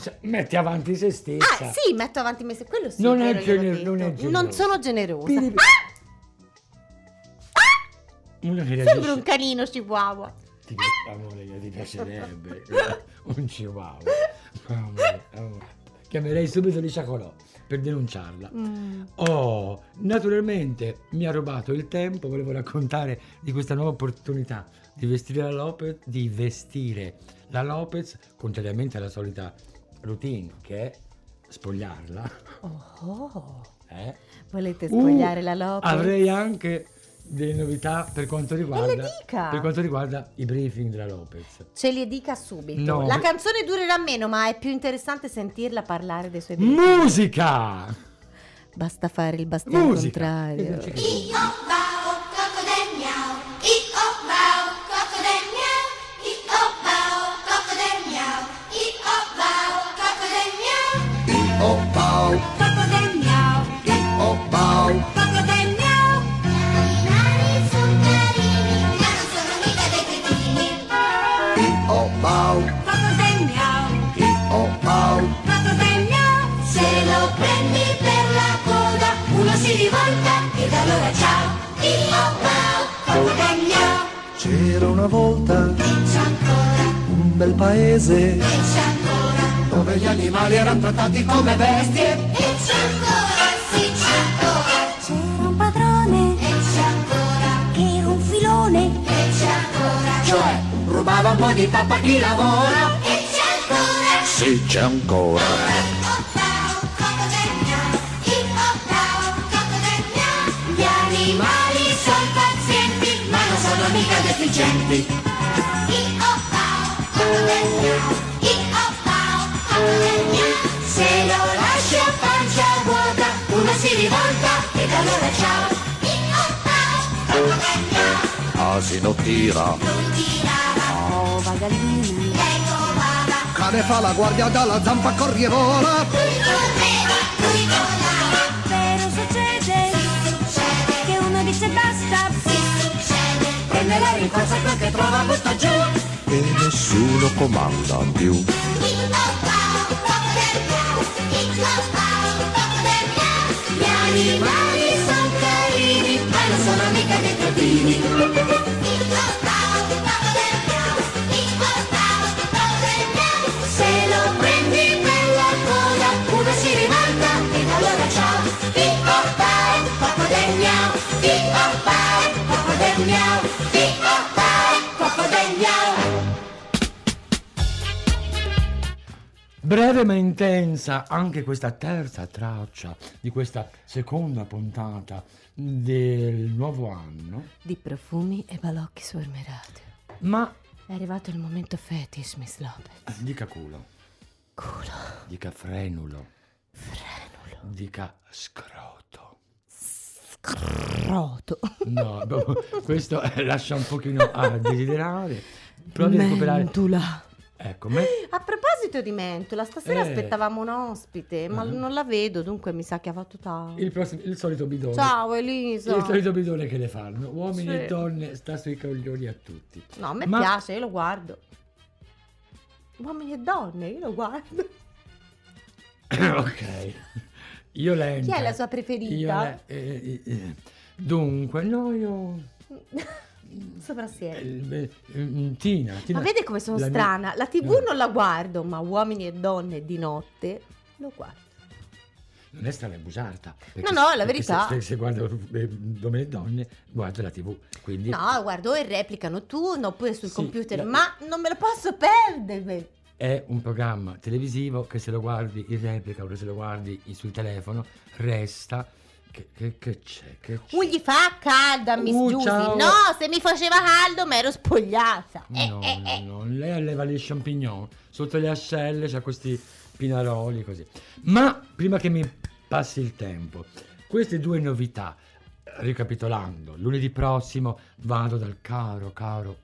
Cioè, 0.00 0.18
Metti 0.22 0.56
avanti 0.56 0.94
se 0.94 1.10
stessa. 1.10 1.68
Ah, 1.68 1.72
sì, 1.72 1.92
metto 1.94 2.20
avanti 2.20 2.44
me 2.44 2.54
se 2.54 2.64
quello 2.64 2.90
sì. 2.90 3.02
Non 3.02 3.20
è 3.20 3.36
gener- 3.38 3.82
non 3.82 4.00
è 4.00 4.04
Non 4.06 4.14
generosa. 4.14 4.50
sono 4.52 4.78
generosa. 4.78 5.26
Piri- 5.26 5.54
Ah! 5.54 5.88
Che 8.64 8.84
Sembra 8.84 9.12
un 9.12 9.22
canino 9.22 9.64
chihuahua. 9.64 10.32
Ti 10.66 10.74
amore, 11.10 11.58
ti 11.60 11.68
piacerebbe 11.68 12.62
un 13.36 13.44
chihuahua. 13.44 13.98
Amore, 14.68 15.22
amore. 15.34 15.66
Chiamerei 16.08 16.46
subito 16.46 16.80
di 16.80 16.90
Ciacolò 16.90 17.32
per 17.70 17.80
denunciarla. 17.82 18.50
Mm. 18.52 19.02
Oh, 19.14 19.82
naturalmente 19.98 21.02
mi 21.10 21.24
ha 21.24 21.30
rubato 21.30 21.72
il 21.72 21.86
tempo, 21.86 22.28
volevo 22.28 22.50
raccontare 22.50 23.20
di 23.38 23.52
questa 23.52 23.74
nuova 23.74 23.90
opportunità 23.90 24.66
di 24.92 25.06
vestire 25.06 25.42
la 25.42 25.52
Lopez, 25.52 25.98
di 26.04 26.28
vestire 26.28 27.18
la 27.50 27.62
Lopez, 27.62 28.18
contrariamente 28.36 28.96
alla 28.96 29.08
solita 29.08 29.54
routine 30.00 30.50
che 30.62 30.90
è 30.90 30.98
spogliarla. 31.46 32.30
Oh, 32.62 33.62
eh. 33.86 34.16
volete 34.50 34.86
Uh, 34.86 34.98
spogliare 34.98 35.40
la 35.40 35.54
Lopez? 35.54 35.92
Avrei 35.92 36.28
anche 36.28 36.88
delle 37.30 37.54
novità 37.54 38.10
per 38.12 38.26
quanto 38.26 38.56
riguarda, 38.56 39.06
per 39.24 39.60
quanto 39.60 39.80
riguarda 39.80 40.28
i 40.36 40.44
briefing 40.44 40.90
della 40.90 41.06
Lopez. 41.06 41.64
Ce 41.74 41.90
li 41.92 42.08
dica 42.08 42.34
subito. 42.34 42.80
No, 42.80 43.06
la 43.06 43.20
canzone 43.20 43.62
durerà 43.64 43.98
meno, 43.98 44.26
ma 44.26 44.48
è 44.48 44.58
più 44.58 44.70
interessante 44.70 45.28
sentirla 45.28 45.82
parlare 45.82 46.28
dei 46.28 46.40
suoi 46.40 46.56
briefing. 46.56 46.78
Musica! 46.78 48.08
Basta 48.74 49.08
fare 49.08 49.36
il 49.36 49.46
bastian 49.46 49.80
Musica! 49.80 50.20
contrario. 50.20 50.78
Che 50.78 50.92
una 85.00 85.08
volta 85.08 85.54
un 85.54 87.36
bel 87.36 87.54
paese 87.54 88.38
dove 89.70 89.96
gli 89.96 90.06
animali 90.06 90.56
erano 90.56 90.80
trattati 90.80 91.24
come 91.24 91.54
bestie. 91.54 92.12
E 92.12 92.54
c'è 92.66 92.74
ancora, 92.74 93.46
sì 93.72 93.92
c'è 93.96 94.16
ancora. 94.18 94.78
C'era 95.02 95.48
un 95.48 95.56
padrone. 95.56 96.36
E 96.38 96.52
c'è 96.74 96.82
ancora. 96.82 97.50
Che 97.72 97.96
era 97.96 98.08
un 98.08 98.20
filone. 98.20 98.84
E 99.06 99.30
c'è 99.38 99.46
ancora. 99.46 100.24
Cioè, 100.24 100.60
rubava 100.86 101.30
un 101.30 101.36
po' 101.36 101.52
di 101.52 101.66
pappa 101.66 101.98
chi 102.00 102.18
lavora. 102.18 102.98
E 103.02 103.24
c'è 103.32 103.72
ancora. 103.72 104.24
Sì, 104.24 104.64
c'è 104.66 104.80
ancora. 104.80 105.88
Animali 111.12 111.59
mica 113.92 114.20
deficienti. 114.20 115.06
Se 120.94 121.24
lo 121.26 121.44
lasci 121.60 121.96
a 121.96 122.12
pancia 122.20 122.66
vuota, 122.84 123.26
uno 123.48 123.72
si 123.78 123.94
rivolta 123.94 124.52
ed 124.74 124.92
allora 124.92 125.30
ciao. 125.38 125.78
Asino 128.76 129.14
tira, 129.14 129.74
Lui 129.78 130.10
tirava, 130.14 131.16
Ova 131.16 131.52
gallina. 131.58 132.32
lei 132.32 132.60
volava. 132.68 133.36
cane 133.54 133.82
fa 133.82 134.00
la 134.00 134.12
guardia 134.12 134.48
dalla 134.48 134.82
zampa 134.82 135.12
corri 135.12 135.44
e 135.44 135.48
vola. 135.48 136.06
Lui 136.10 136.36
correva, 136.44 137.16
lui 137.38 137.64
volava. 137.66 137.99
Rincorsa 144.20 144.56
quel 144.60 144.78
che 144.78 144.90
trova 144.90 145.24
butta 145.24 145.56
giù. 145.56 145.68
E 146.26 146.44
nessuno 146.58 147.30
comanda 147.36 147.96
più. 148.12 148.34
Gli 153.78 153.82
animali 153.82 154.88
sono 155.06 155.30
carini, 155.40 156.20
ma 156.28 156.40
non 156.48 156.60
sono 156.60 156.90
mica 156.92 157.16
dei 157.16 157.36
cretini. 157.38 158.79
Breve 179.70 180.04
ma 180.04 180.14
intensa 180.14 181.06
anche 181.06 181.44
questa 181.44 181.70
terza 181.70 182.26
traccia 182.26 182.96
di 183.20 183.30
questa 183.30 183.70
seconda 183.84 184.42
puntata 184.44 185.22
del 185.54 186.34
nuovo 186.50 186.90
anno, 186.90 187.44
Di 187.62 187.76
profumi 187.76 188.44
e 188.48 188.58
balocchi 188.60 189.04
su 189.04 189.18
Ermeradio. 189.18 189.84
ma 190.22 190.52
È 190.86 190.92
arrivato 190.92 191.30
il 191.30 191.38
momento 191.38 191.76
fetish, 191.76 192.34
Miss 192.34 192.58
Lopez. 192.58 193.20
dica 193.20 193.46
culo, 193.46 193.84
Culo, 194.54 194.90
dica 195.28 195.52
frenulo, 195.52 196.26
frenulo, 196.72 197.72
dica 197.72 198.12
scroto. 198.28 199.38
scroto. 199.68 201.60
No, 201.84 202.26
questo 202.82 203.22
eh, 203.22 203.44
lascia 203.44 203.76
un 203.76 203.86
pochino 203.86 204.24
a 204.32 204.48
desiderare. 204.58 205.40
Provi 205.92 206.18
a 206.18 206.22
recuperare. 206.22 206.64
Mentula. 206.64 207.22
Ecco, 207.62 207.90
me- 207.90 208.06
A 208.30 208.40
proposito 208.40 209.02
di 209.02 209.10
Mentula, 209.10 209.64
stasera 209.64 210.00
Eh. 210.00 210.08
aspettavamo 210.08 210.62
un 210.62 210.68
ospite, 210.70 211.46
ma 211.48 211.60
Ah. 211.60 211.64
non 211.64 211.92
la 211.92 212.04
vedo, 212.04 212.42
dunque 212.42 212.72
mi 212.72 212.82
sa 212.82 213.00
che 213.00 213.10
ha 213.10 213.12
fatto 213.12 213.36
tardi. 213.38 213.82
il, 213.82 213.90
prossimo, 213.92 214.22
il 214.24 214.36
solito 214.38 214.64
bidone. 214.66 214.94
Ciao 214.94 215.34
Elisa. 215.34 215.94
Il 215.96 216.04
solito 216.04 216.32
bidone 216.32 216.66
che 216.66 216.78
le 216.78 216.88
fanno. 216.88 217.28
Uomini 217.28 217.68
Sì. 217.68 217.74
e 217.74 217.86
donne, 217.86 218.34
sta 218.34 218.56
sui 218.56 218.76
coglioni 218.76 219.26
a 219.26 219.34
tutti. 219.34 219.82
No, 219.98 220.08
a 220.08 220.14
me 220.14 220.26
Ma- 220.26 220.38
piace, 220.38 220.72
io 220.72 220.78
lo 220.80 220.90
guardo. 220.90 221.38
Uomini 222.98 223.32
e 223.34 223.38
donne, 223.38 223.88
io 223.88 223.98
lo 223.98 224.14
guardo. 224.14 224.66
ok. 226.10 226.94
Io 227.72 227.94
lenta. 227.94 228.32
Chi 228.32 228.38
è 228.38 228.42
la 228.42 228.52
sua 228.52 228.68
preferita? 228.68 229.12
Io 229.14 229.32
le- 229.32 229.60
eh, 229.66 230.20
eh, 230.24 230.30
eh. 230.32 230.54
Dunque, 230.96 231.62
no, 231.62 231.92
io... 231.94 232.42
Soprassieme. 233.80 234.40
eh, 234.76 234.90
eh, 235.12 235.56
Tina, 235.58 235.94
Tina. 236.04 236.18
Ma 236.18 236.24
vede 236.24 236.44
come 236.44 236.60
sono 236.60 236.78
la 236.78 236.88
mia- 236.88 236.98
strana? 237.00 237.34
La 237.36 237.46
TV 237.46 237.64
No. 237.66 237.80
non 237.88 237.96
la 237.96 238.08
guardo, 238.08 238.62
ma 238.62 238.78
uomini 238.78 239.26
e 239.26 239.32
donne 239.32 239.84
di 239.84 239.98
notte 239.98 240.62
lo 240.96 241.12
guardo. 241.14 241.48
Non 242.52 242.66
è 242.66 242.70
strana, 242.72 242.94
è 242.94 242.98
busarta. 242.98 243.54
No, 243.74 243.90
no, 243.92 244.12
la 244.16 244.24
verità. 244.24 244.66
Se, 244.68 244.80
se, 244.80 244.96
guardo 244.96 245.26
eh, 245.52 245.68
uomini 246.02 246.22
e 246.24 246.26
donne, 246.26 246.68
guardo 246.90 247.22
la 247.22 247.30
TV. 247.30 247.56
Quindi 247.80 248.08
No, 248.10 248.40
guardo 248.42 248.74
e 248.74 248.82
replicano 248.84 249.44
turno 249.44 249.88
oppure 249.88 250.14
sul 250.14 250.28
Sì, 250.28 250.34
computer, 250.34 250.78
la- 250.78 250.84
ma 250.84 251.16
non 251.28 251.40
me 251.40 251.48
lo 251.48 251.56
posso 251.56 251.94
perdere. 251.94 252.88
è 253.16 253.44
un 253.48 253.60
programma 253.62 254.16
televisivo 254.18 254.86
che 254.86 254.98
se 254.98 255.10
lo 255.10 255.20
guardi 255.20 255.64
in 255.68 255.80
replica 255.80 256.24
o 256.24 256.34
se 256.34 256.44
lo 256.44 256.54
guardi 256.54 257.00
sul 257.12 257.30
telefono, 257.30 257.84
resta... 258.16 258.86
Che, 259.30 259.48
che, 259.54 259.78
che 259.78 259.98
c'è? 260.00 260.36
Che 260.40 260.60
c'è? 260.66 260.76
Non 260.76 260.84
gli 260.86 260.98
fa 260.98 261.36
caldo 261.38 261.90
a 261.92 261.96
Miss 261.96 262.14
Uh, 262.14 262.30
Giusy. 262.30 262.46
No, 262.48 263.16
se 263.18 263.28
mi 263.28 263.40
faceva 263.40 263.76
caldo 263.80 264.26
mi 264.26 264.36
ero 264.36 264.50
spogliata. 264.50 265.46
Eh, 265.52 265.68
No, 265.68 265.80
eh, 265.82 265.96
no, 265.98 266.08
eh. 266.08 266.20
no, 266.20 266.44
lei 266.46 266.72
alleva 266.72 267.04
gli 267.04 267.14
champignon, 267.16 267.86
sotto 268.10 268.38
le 268.38 268.48
ascelle 268.48 269.08
c'ha 269.08 269.20
questi 269.20 269.60
pinaroli 269.96 270.64
così. 270.64 270.84
Ma 271.22 271.60
prima 271.74 271.98
che 271.98 272.08
mi 272.08 272.28
passi 272.66 273.00
il 273.00 273.14
tempo, 273.14 273.64
queste 274.08 274.40
due 274.40 274.58
novità, 274.58 275.16
ricapitolando, 275.78 276.74
lunedì 276.76 277.10
prossimo 277.10 277.78
vado 277.96 278.36
dal 278.36 278.56
caro, 278.60 279.12
caro, 279.12 279.56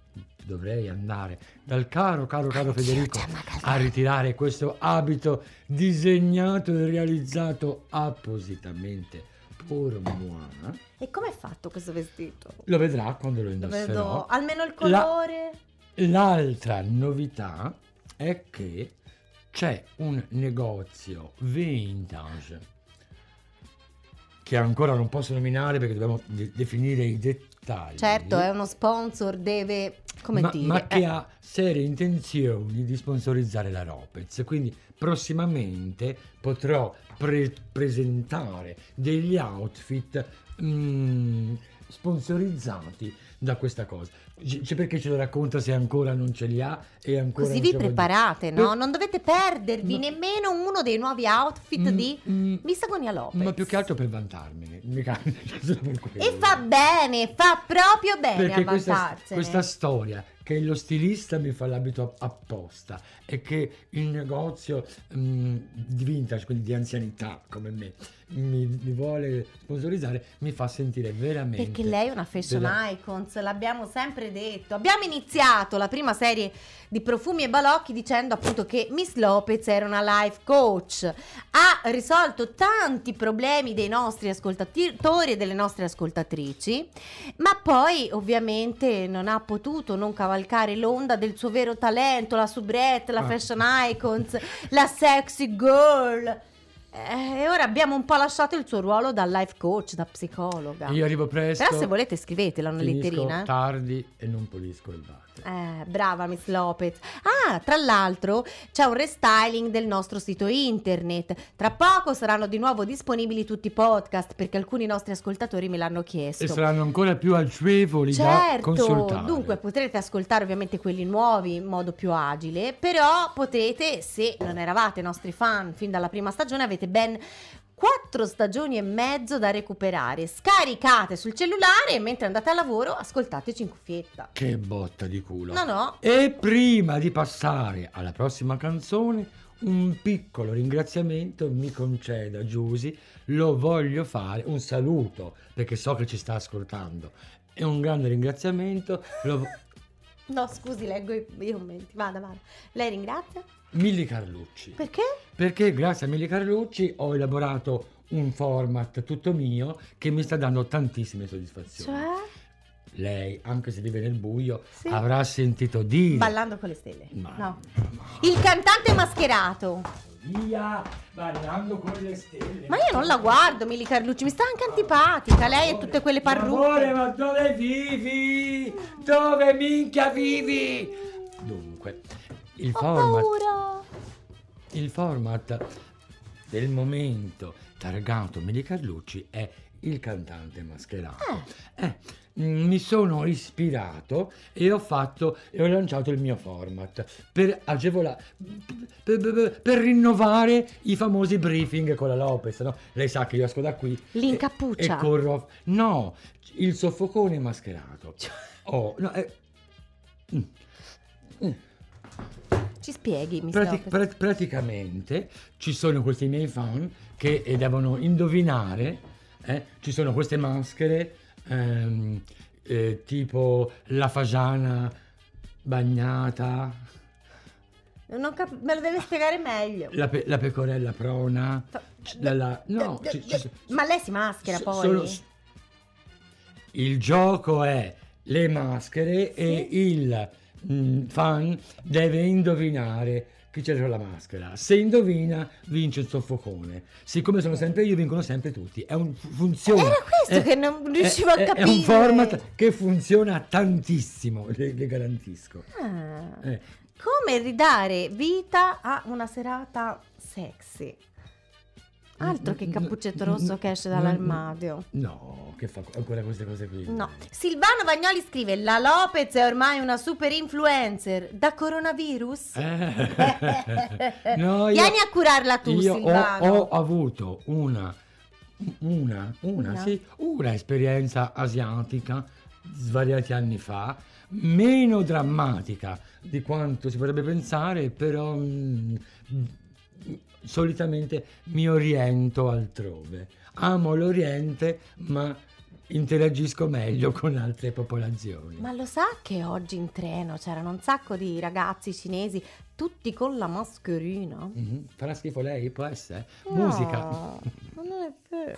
dovrei 0.44 0.88
andare, 0.88 1.38
dal 1.64 1.88
caro, 1.88 2.26
caro, 2.26 2.48
caro 2.48 2.72
Federico 2.72 3.20
a 3.62 3.76
ritirare 3.76 4.34
questo 4.36 4.76
abito 4.78 5.42
disegnato 5.66 6.70
e 6.70 6.86
realizzato 6.86 7.86
appositamente 7.90 9.34
per 9.66 10.00
moi. 10.00 10.78
E 10.98 11.10
com'è 11.10 11.30
fatto 11.32 11.68
questo 11.70 11.92
vestito? 11.92 12.52
Lo 12.64 12.78
vedrà 12.78 13.14
quando 13.14 13.42
lo 13.42 13.48
Lo 13.48 13.54
indosserò. 13.54 13.86
vedo 13.86 14.26
almeno 14.26 14.62
il 14.64 14.74
La- 14.76 15.02
colore. 15.02 15.50
L'altra 15.94 16.82
novità 16.86 17.74
è 18.16 18.44
che 18.50 18.92
c'è 19.50 19.82
un 19.96 20.22
negozio 20.30 21.32
vintage 21.38 22.74
che 24.42 24.56
ancora 24.56 24.94
non 24.94 25.08
posso 25.08 25.32
nominare 25.32 25.78
perché 25.78 25.94
dobbiamo 25.94 26.20
de- 26.26 26.52
definire 26.54 27.02
i 27.04 27.18
dettagli. 27.18 27.96
Certo, 27.96 28.38
è 28.38 28.48
uno 28.50 28.64
sponsor, 28.66 29.36
deve, 29.36 30.02
come 30.22 30.42
ma, 30.42 30.50
dire... 30.50 30.66
ma 30.66 30.86
che 30.86 30.98
eh, 30.98 31.04
ha 31.04 31.26
serie 31.40 31.82
intenzioni 31.82 32.84
di 32.84 32.96
sponsorizzare 32.96 33.70
la 33.72 33.82
Lopez. 33.82 34.42
Quindi 34.44 34.72
prossimamente 34.96 36.16
potrò 36.40 36.94
pre- 37.16 37.52
presentare 37.72 38.76
degli 38.94 39.36
outfit 39.36 40.24
mm, 40.62 41.54
sponsorizzati 41.88 43.14
da 43.38 43.56
questa 43.56 43.84
cosa. 43.84 44.10
C'è 44.38 44.74
perché 44.74 45.00
ce 45.00 45.08
lo 45.08 45.16
racconta 45.16 45.60
se 45.60 45.72
ancora 45.72 46.12
non 46.12 46.34
ce 46.34 46.44
li 46.44 46.60
ha 46.60 46.78
e 47.02 47.18
ancora 47.18 47.46
Così 47.46 47.60
vi 47.60 47.74
preparate, 47.74 48.50
no? 48.50 48.68
Per- 48.68 48.76
Non 48.76 48.90
dovete 48.90 49.18
perdervi 49.18 49.94
No. 49.94 49.98
nemmeno 49.98 50.50
uno 50.52 50.82
dei 50.82 50.98
nuovi 50.98 51.24
outfit 51.26 51.80
Mm, 51.90 51.96
di 51.96 52.18
mm, 52.28 52.56
Miss 52.62 52.82
Agonia 52.82 53.12
Lopez. 53.12 53.40
Ma 53.42 53.52
più 53.54 53.64
che 53.64 53.76
altro 53.76 53.94
per 53.94 54.08
vantarmene. 54.08 54.80
E 56.14 56.36
fa 56.38 56.56
bene, 56.56 57.32
fa 57.34 57.62
proprio 57.66 58.18
bene 58.20 58.36
Perché 58.46 58.60
a 58.60 58.64
questa, 58.64 58.92
vantarsene. 58.92 59.34
questa 59.40 59.62
storia 59.62 60.24
che 60.46 60.60
lo 60.60 60.76
stilista 60.76 61.38
mi 61.38 61.50
fa 61.50 61.66
l'abito 61.66 62.14
apposta 62.20 63.00
e 63.24 63.42
che 63.42 63.86
il 63.90 64.06
negozio 64.06 64.86
mm, 65.12 65.56
di 65.72 66.04
vintage, 66.04 66.44
quindi 66.44 66.62
di 66.62 66.72
anzianità 66.72 67.42
come 67.48 67.70
me, 67.70 67.94
mi, 68.28 68.64
mi 68.64 68.92
vuole 68.92 69.44
sponsorizzare, 69.62 70.24
mi 70.38 70.52
fa 70.52 70.68
sentire 70.68 71.10
veramente. 71.10 71.64
Perché 71.64 71.82
lei 71.82 72.06
è 72.06 72.10
una 72.12 72.24
fashion 72.24 72.60
vera- 72.60 72.90
icons, 72.90 73.40
l'abbiamo 73.40 73.88
sempre 73.88 74.30
detto. 74.30 74.76
Abbiamo 74.76 75.02
iniziato 75.02 75.76
la 75.78 75.88
prima 75.88 76.12
serie 76.12 76.52
di 76.88 77.00
profumi 77.00 77.42
e 77.42 77.48
balocchi 77.48 77.92
dicendo 77.92 78.34
appunto 78.34 78.64
che 78.66 78.86
Miss 78.90 79.14
Lopez 79.14 79.66
era 79.66 79.84
una 79.84 80.22
life 80.22 80.42
coach. 80.44 81.02
Ha 81.50 81.90
risolto 81.90 82.54
tanti 82.54 83.14
problemi 83.14 83.74
dei 83.74 83.88
nostri 83.88 84.28
ascoltatori 84.28 85.32
e 85.32 85.36
delle 85.36 85.54
nostre 85.54 85.86
ascoltatrici, 85.86 86.88
ma 87.38 87.58
poi 87.60 88.10
ovviamente 88.12 89.08
non 89.08 89.26
ha 89.26 89.40
potuto 89.40 89.96
non 89.96 90.12
cavalcare 90.12 90.34
l'onda 90.76 91.16
del 91.16 91.36
suo 91.36 91.50
vero 91.50 91.76
talento, 91.76 92.36
la 92.36 92.46
soubrette, 92.46 93.12
la 93.12 93.20
Ah. 93.20 93.26
fashion 93.26 93.58
icons, 93.90 94.36
la 94.70 94.86
sexy 94.86 95.54
girl. 95.56 96.26
Eh, 96.92 97.40
E 97.42 97.48
ora 97.48 97.62
abbiamo 97.64 97.94
un 97.94 98.04
po' 98.06 98.16
lasciato 98.16 98.56
il 98.56 98.66
suo 98.66 98.80
ruolo 98.80 99.12
da 99.12 99.24
life 99.26 99.54
coach, 99.58 99.92
da 99.94 100.06
psicologa. 100.06 100.88
Io 100.88 101.04
arrivo 101.04 101.26
presto. 101.26 101.62
Però 101.64 101.78
se 101.78 101.86
volete 101.86 102.16
scrivetela 102.16 102.70
una 102.70 102.80
letterina. 102.82 103.42
tardi 103.42 104.04
e 104.16 104.26
non 104.26 104.48
pulisco 104.48 104.90
il 104.92 105.00
water. 105.06 105.24
Eh, 105.44 105.84
brava 105.86 106.26
Miss 106.26 106.46
Lopez. 106.46 106.96
Ah, 107.48 107.58
tra 107.58 107.76
l'altro 107.76 108.44
c'è 108.72 108.84
un 108.84 108.94
restyling 108.94 109.70
del 109.70 109.86
nostro 109.86 110.18
sito 110.18 110.46
internet. 110.46 111.34
Tra 111.56 111.70
poco 111.70 112.14
saranno 112.14 112.46
di 112.46 112.58
nuovo 112.58 112.84
disponibili 112.84 113.44
tutti 113.44 113.68
i 113.68 113.70
podcast 113.70 114.34
perché 114.34 114.56
alcuni 114.56 114.86
nostri 114.86 115.12
ascoltatori 115.12 115.68
me 115.68 115.76
l'hanno 115.76 116.02
chiesto. 116.02 116.44
E 116.44 116.48
saranno 116.48 116.82
ancora 116.82 117.14
più 117.16 117.34
agevoli 117.34 118.14
da 118.14 118.24
Certo, 118.48 118.62
consultare. 118.72 119.24
dunque 119.24 119.56
potrete 119.56 119.96
ascoltare 119.96 120.44
ovviamente 120.44 120.78
quelli 120.78 121.04
nuovi 121.04 121.54
in 121.56 121.64
modo 121.64 121.92
più 121.92 122.12
agile, 122.12 122.74
però 122.78 123.30
potrete, 123.34 124.00
se 124.02 124.36
non 124.40 124.58
eravate 124.58 125.02
nostri 125.02 125.32
fan 125.32 125.72
fin 125.74 125.90
dalla 125.90 126.08
prima 126.08 126.30
stagione, 126.30 126.62
avete 126.62 126.88
ben 126.88 127.18
quattro 127.76 128.24
stagioni 128.24 128.78
e 128.78 128.82
mezzo 128.82 129.38
da 129.38 129.50
recuperare. 129.50 130.26
Scaricate 130.26 131.14
sul 131.14 131.34
cellulare 131.34 131.90
e 131.90 131.98
mentre 131.98 132.24
andate 132.24 132.48
a 132.48 132.54
lavoro 132.54 132.92
ascoltateci 132.92 133.62
in 133.62 133.68
cuffietta. 133.68 134.30
Che 134.32 134.56
botta 134.56 135.06
di 135.06 135.20
culo. 135.20 135.52
No, 135.52 135.64
no. 135.64 135.96
E 136.00 136.30
prima 136.30 136.98
di 136.98 137.10
passare 137.10 137.90
alla 137.92 138.12
prossima 138.12 138.56
canzone, 138.56 139.28
un 139.60 139.94
piccolo 140.00 140.52
ringraziamento 140.52 141.50
mi 141.50 141.70
conceda 141.70 142.44
Giusy, 142.44 142.96
lo 143.26 143.58
voglio 143.58 144.04
fare, 144.04 144.42
un 144.46 144.58
saluto, 144.58 145.36
perché 145.52 145.76
so 145.76 145.94
che 145.94 146.06
ci 146.06 146.16
sta 146.16 146.34
ascoltando. 146.34 147.12
E 147.52 147.62
un 147.62 147.80
grande 147.82 148.08
ringraziamento, 148.08 149.04
lo... 149.24 149.42
No, 150.26 150.46
scusi, 150.48 150.86
leggo 150.86 151.12
i, 151.12 151.26
i 151.38 151.52
commenti. 151.52 151.92
Vada, 151.92 152.20
vada. 152.20 152.38
Lei 152.72 152.90
ringrazia? 152.90 153.42
Milli 153.70 154.04
Carlucci. 154.04 154.70
Perché? 154.70 155.02
Perché 155.34 155.72
grazie 155.72 156.06
a 156.06 156.08
Milli 156.08 156.26
Carlucci 156.26 156.94
ho 156.96 157.14
elaborato 157.14 157.88
un 158.08 158.32
format 158.32 159.02
tutto 159.02 159.32
mio 159.32 159.78
che 159.98 160.10
mi 160.10 160.22
sta 160.22 160.36
dando 160.36 160.66
tantissime 160.66 161.26
soddisfazioni. 161.26 161.98
Cioè? 161.98 162.06
Lei, 162.98 163.38
anche 163.42 163.72
se 163.72 163.82
vive 163.82 164.00
nel 164.00 164.12
buio, 164.14 164.62
Sì. 164.70 164.88
avrà 164.88 165.22
sentito 165.24 165.82
dire... 165.82 166.16
Ballando 166.16 166.56
con 166.56 166.68
le 166.70 166.74
stelle. 166.74 167.08
Ma- 167.12 167.34
No. 167.36 167.58
ma- 167.90 168.04
Il 168.22 168.40
cantante 168.40 168.94
mascherato. 168.94 169.82
Via, 170.22 170.82
ballando 171.12 171.78
con 171.78 171.92
le 172.00 172.16
stelle. 172.16 172.66
Ma 172.68 172.76
io 172.76 172.92
non 172.92 173.04
la 173.06 173.18
guardo, 173.18 173.66
Mili 173.66 173.84
Carlucci, 173.84 174.24
mi 174.24 174.30
sta 174.30 174.44
anche 174.50 174.64
antipatica. 174.68 175.46
Lei 175.46 175.70
e 175.74 175.78
tutte 175.78 176.00
quelle 176.00 176.22
Amore, 176.24 176.40
parrucche. 176.40 176.92
ma 176.94 177.08
dove 177.08 177.52
vivi? 177.54 178.72
Dove 179.04 179.52
minchia 179.52 180.08
vivi? 180.08 180.88
Dunque, 181.42 182.00
il 182.56 182.70
Ho 182.74 182.78
format, 182.78 183.20
paura. 183.22 183.82
il 184.72 184.90
format 184.90 185.66
del 186.48 186.68
momento 186.68 187.54
targato 187.78 188.40
Mili 188.40 188.62
Carlucci 188.62 189.26
è 189.30 189.48
il 189.80 190.00
cantante 190.00 190.62
mascherato. 190.62 191.44
Eh, 191.74 191.94
mm, 192.40 192.66
mi 192.66 192.78
sono 192.78 193.26
ispirato 193.26 194.32
e 194.52 194.72
ho 194.72 194.78
fatto 194.78 195.36
e 195.50 195.62
ho 195.62 195.66
lanciato 195.66 196.10
il 196.10 196.18
mio 196.18 196.36
format 196.36 197.04
per 197.30 197.60
agevolare 197.64 198.24
per, 199.02 199.18
per- 199.20 199.60
per 199.60 199.78
rinnovare 199.78 200.66
i 200.82 200.96
famosi 200.96 201.38
briefing 201.38 201.94
con 201.94 202.08
la 202.08 202.16
Lopez, 202.16 202.60
no? 202.60 202.74
Lei 202.94 203.08
sa 203.08 203.26
che 203.26 203.36
io 203.36 203.44
esco 203.44 203.60
da 203.60 203.74
qui 203.74 204.00
L'incappuccia. 204.12 204.94
e, 204.94 204.96
e 204.96 204.98
corro 204.98 205.48
no, 205.64 206.14
il 206.54 206.74
soffocone 206.74 207.38
mascherato. 207.38 208.14
Cioè. 208.16 208.32
Oh, 208.64 208.94
no, 208.98 209.12
eh, 209.12 209.30
mm. 210.34 210.42
Mm. 211.44 211.50
Ci 212.86 212.92
spieghi, 212.92 213.40
mi 213.40 213.50
Prati- 213.50 213.78
sto... 213.80 213.88
pra- 213.88 214.06
praticamente 214.06 215.28
ci 215.56 215.72
sono 215.72 216.04
questi 216.04 216.26
miei 216.28 216.46
fan 216.46 216.88
che 217.16 217.42
eh, 217.44 217.56
devono 217.56 217.96
indovinare, 217.96 218.98
eh, 219.42 219.64
ci 219.80 219.90
sono 219.90 220.12
queste 220.12 220.36
maschere 220.36 221.16
ehm, 221.48 222.22
eh, 222.62 223.02
tipo 223.04 223.72
la 223.86 224.06
fagiana 224.06 224.88
bagnata, 225.62 226.72
Non 228.06 228.32
cap- 228.34 228.56
me 228.62 228.74
lo 228.76 228.80
deve 228.80 229.00
spiegare 229.00 229.38
meglio. 229.38 229.88
la, 229.90 230.06
pe- 230.06 230.22
la 230.28 230.38
pecorella 230.38 230.92
prona, 230.92 231.60
Fa- 231.68 231.82
la- 232.20 232.34
la- 232.34 232.62
no, 232.66 233.00
D- 233.02 233.08
d- 233.18 233.36
ci- 233.36 233.50
Ma 233.72 233.84
lei 233.84 233.98
si 233.98 234.12
maschera 234.12 234.58
so- 234.58 234.62
poi? 234.62 234.80
sono- 234.86 235.04
il 236.70 237.00
gioco 237.00 237.64
è 237.64 237.92
le 238.22 238.46
maschere 238.46 239.34
e 239.34 239.66
il 239.72 240.28
fan 241.08 241.58
deve 241.82 242.20
indovinare 242.22 243.26
chi 243.50 243.62
c'è 243.62 243.72
dentro 243.72 243.88
la 243.88 243.96
maschera. 243.98 244.54
Se 244.54 244.76
indovina, 244.76 245.48
vince 245.68 246.00
il 246.00 246.08
soffocone. 246.08 246.82
Siccome 247.04 247.40
sono 247.40 247.54
sempre 247.54 247.84
io, 247.84 247.96
vincono 247.96 248.20
sempre 248.20 248.50
tutti. 248.52 248.82
È 248.82 248.92
un, 248.92 249.14
funziona. 249.14 249.82
Era 249.86 249.94
questo 250.02 250.34
È- 250.34 250.42
che 250.42 250.54
non 250.54 250.92
riuscivo 250.92 251.30
a 251.30 251.34
è- 251.36 251.42
è- 251.42 251.46
capire. 251.46 251.64
È 251.64 251.68
un 251.70 251.80
format 251.80 252.40
che 252.54 252.70
funziona 252.72 253.40
tantissimo, 253.48 254.46
le, 254.50 254.72
le 254.74 254.86
garantisco. 254.86 255.62
Ah, 255.80 256.48
Eh, 256.50 256.60
Come 257.02 257.38
ridare 257.38 258.08
vita 258.10 258.80
a 258.82 259.02
una 259.06 259.26
serata 259.26 260.00
sexy? 260.18 260.94
Altro 262.18 262.54
che 262.54 262.70
cappuccetto 262.70 263.24
rosso 263.24 263.58
che 263.58 263.70
esce 263.72 263.88
dall'armadio. 263.90 264.84
No, 264.90 265.52
che 265.58 265.68
fa 265.68 265.82
ancora 265.96 266.22
queste 266.22 266.46
cose 266.46 266.66
qui. 266.66 266.86
No. 266.88 267.10
Silvano 267.30 267.82
Vagnoli 267.84 268.24
scrive: 268.26 268.56
La 268.56 268.78
Lopez 268.78 269.34
è 269.34 269.44
ormai 269.44 269.80
una 269.80 269.96
super 269.98 270.32
influencer 270.32 271.28
da 271.32 271.52
coronavirus. 271.52 272.56
Eh. 272.56 274.34
No, 274.36 274.68
io- 274.68 274.80
Vieni 274.82 274.98
a 274.98 275.08
curarla 275.10 275.58
tu, 275.58 275.70
Io 275.78 275.92
ho, 275.92 275.96
Silvano. 275.96 276.44
ho 276.46 276.68
avuto 276.70 277.40
una, 277.46 277.94
una, 278.78 279.32
una, 279.40 279.70
Una? 279.70 279.76
sì, 279.76 280.00
una 280.16 280.52
esperienza 280.54 281.32
asiatica 281.34 282.24
svariati 282.74 283.32
anni 283.32 283.58
fa, 283.58 283.96
meno 284.28 285.02
drammatica 285.02 285.98
di 286.20 286.42
quanto 286.42 286.90
si 286.90 286.96
potrebbe 286.96 287.22
pensare, 287.22 287.90
però 287.90 288.34
mm, 288.34 288.94
solitamente 290.46 291.24
mi 291.44 291.68
oriento 291.68 292.48
altrove. 292.48 293.28
Amo 293.54 293.94
l'Oriente, 293.94 294.80
ma 294.96 295.34
interagisco 295.88 296.66
meglio 296.68 297.12
con 297.12 297.36
altre 297.36 297.70
popolazioni. 297.72 298.56
Ma 298.58 298.72
lo 298.72 298.84
sa 298.84 299.04
che 299.22 299.44
oggi 299.44 299.76
in 299.76 299.92
treno 299.92 300.36
c'erano 300.36 300.70
un 300.70 300.80
sacco 300.80 301.16
di 301.16 301.38
ragazzi 301.40 301.94
cinesi, 301.94 302.42
tutti 302.74 303.12
con 303.12 303.38
la 303.38 303.46
mascherina? 303.46 304.50
Mhm. 304.52 304.86
Farà 304.96 305.14
schifo 305.14 305.40
lei? 305.40 305.70
Può 305.70 305.84
essere? 305.84 306.26
No, 306.50 306.66
Musica. 306.66 306.98
ma 306.98 307.82
non 307.82 308.02
è 308.02 308.12
vero. 308.28 308.56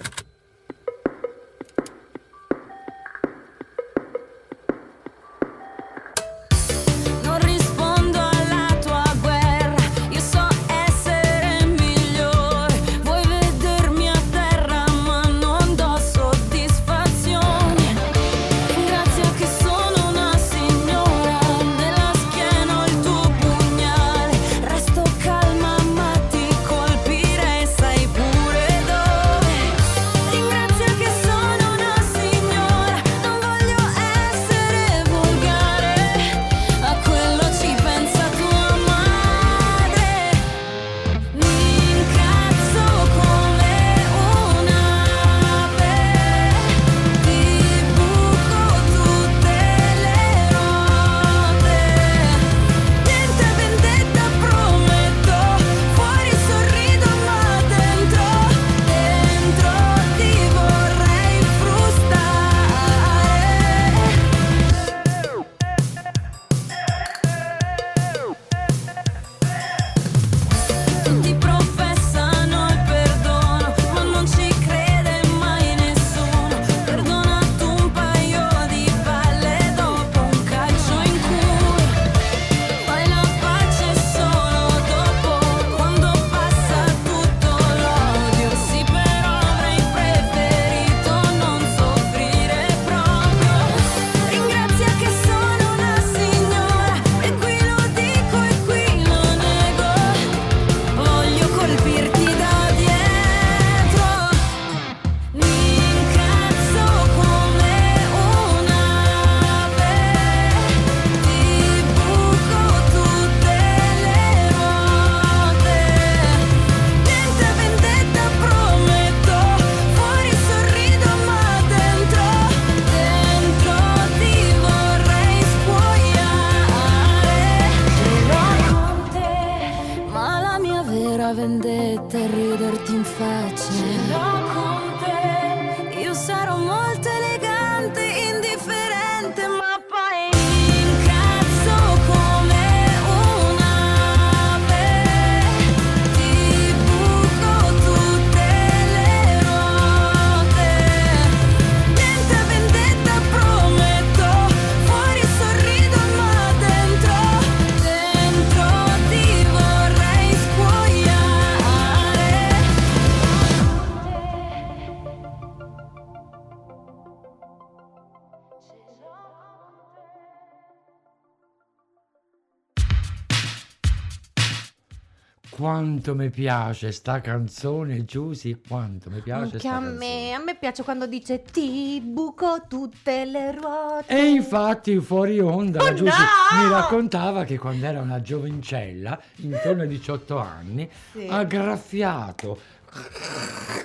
Quanto 175.59 176.15
mi 176.15 176.31
piace 176.31 176.93
sta 176.93 177.21
canzone, 177.21 178.05
Giusy, 178.05 178.61
quanto 178.69 179.11
mi 179.11 179.21
piace 179.21 179.43
Anche 179.57 179.57
a 179.67 179.71
canzone. 179.73 179.97
me, 179.97 180.33
a 180.33 180.39
me 180.39 180.55
piace 180.55 180.85
quando 180.85 181.09
dice 181.09 181.43
ti 181.43 182.01
buco 182.01 182.63
tutte 182.69 183.25
le 183.25 183.51
ruote. 183.59 184.07
E 184.07 184.27
infatti 184.29 185.01
fuori 185.01 185.41
onda 185.41 185.83
Oh, 185.83 185.95
Giusy 185.95 186.17
no! 186.53 186.63
mi 186.63 186.71
raccontava 186.71 187.43
che 187.43 187.59
quando 187.59 187.87
era 187.87 188.01
una 188.01 188.21
giovincella, 188.21 189.21
intorno 189.39 189.83
ai 189.83 189.89
18 189.89 190.39
anni, 190.39 190.89
Sì. 191.11 191.27
ha 191.29 191.43
graffiato 191.43 192.61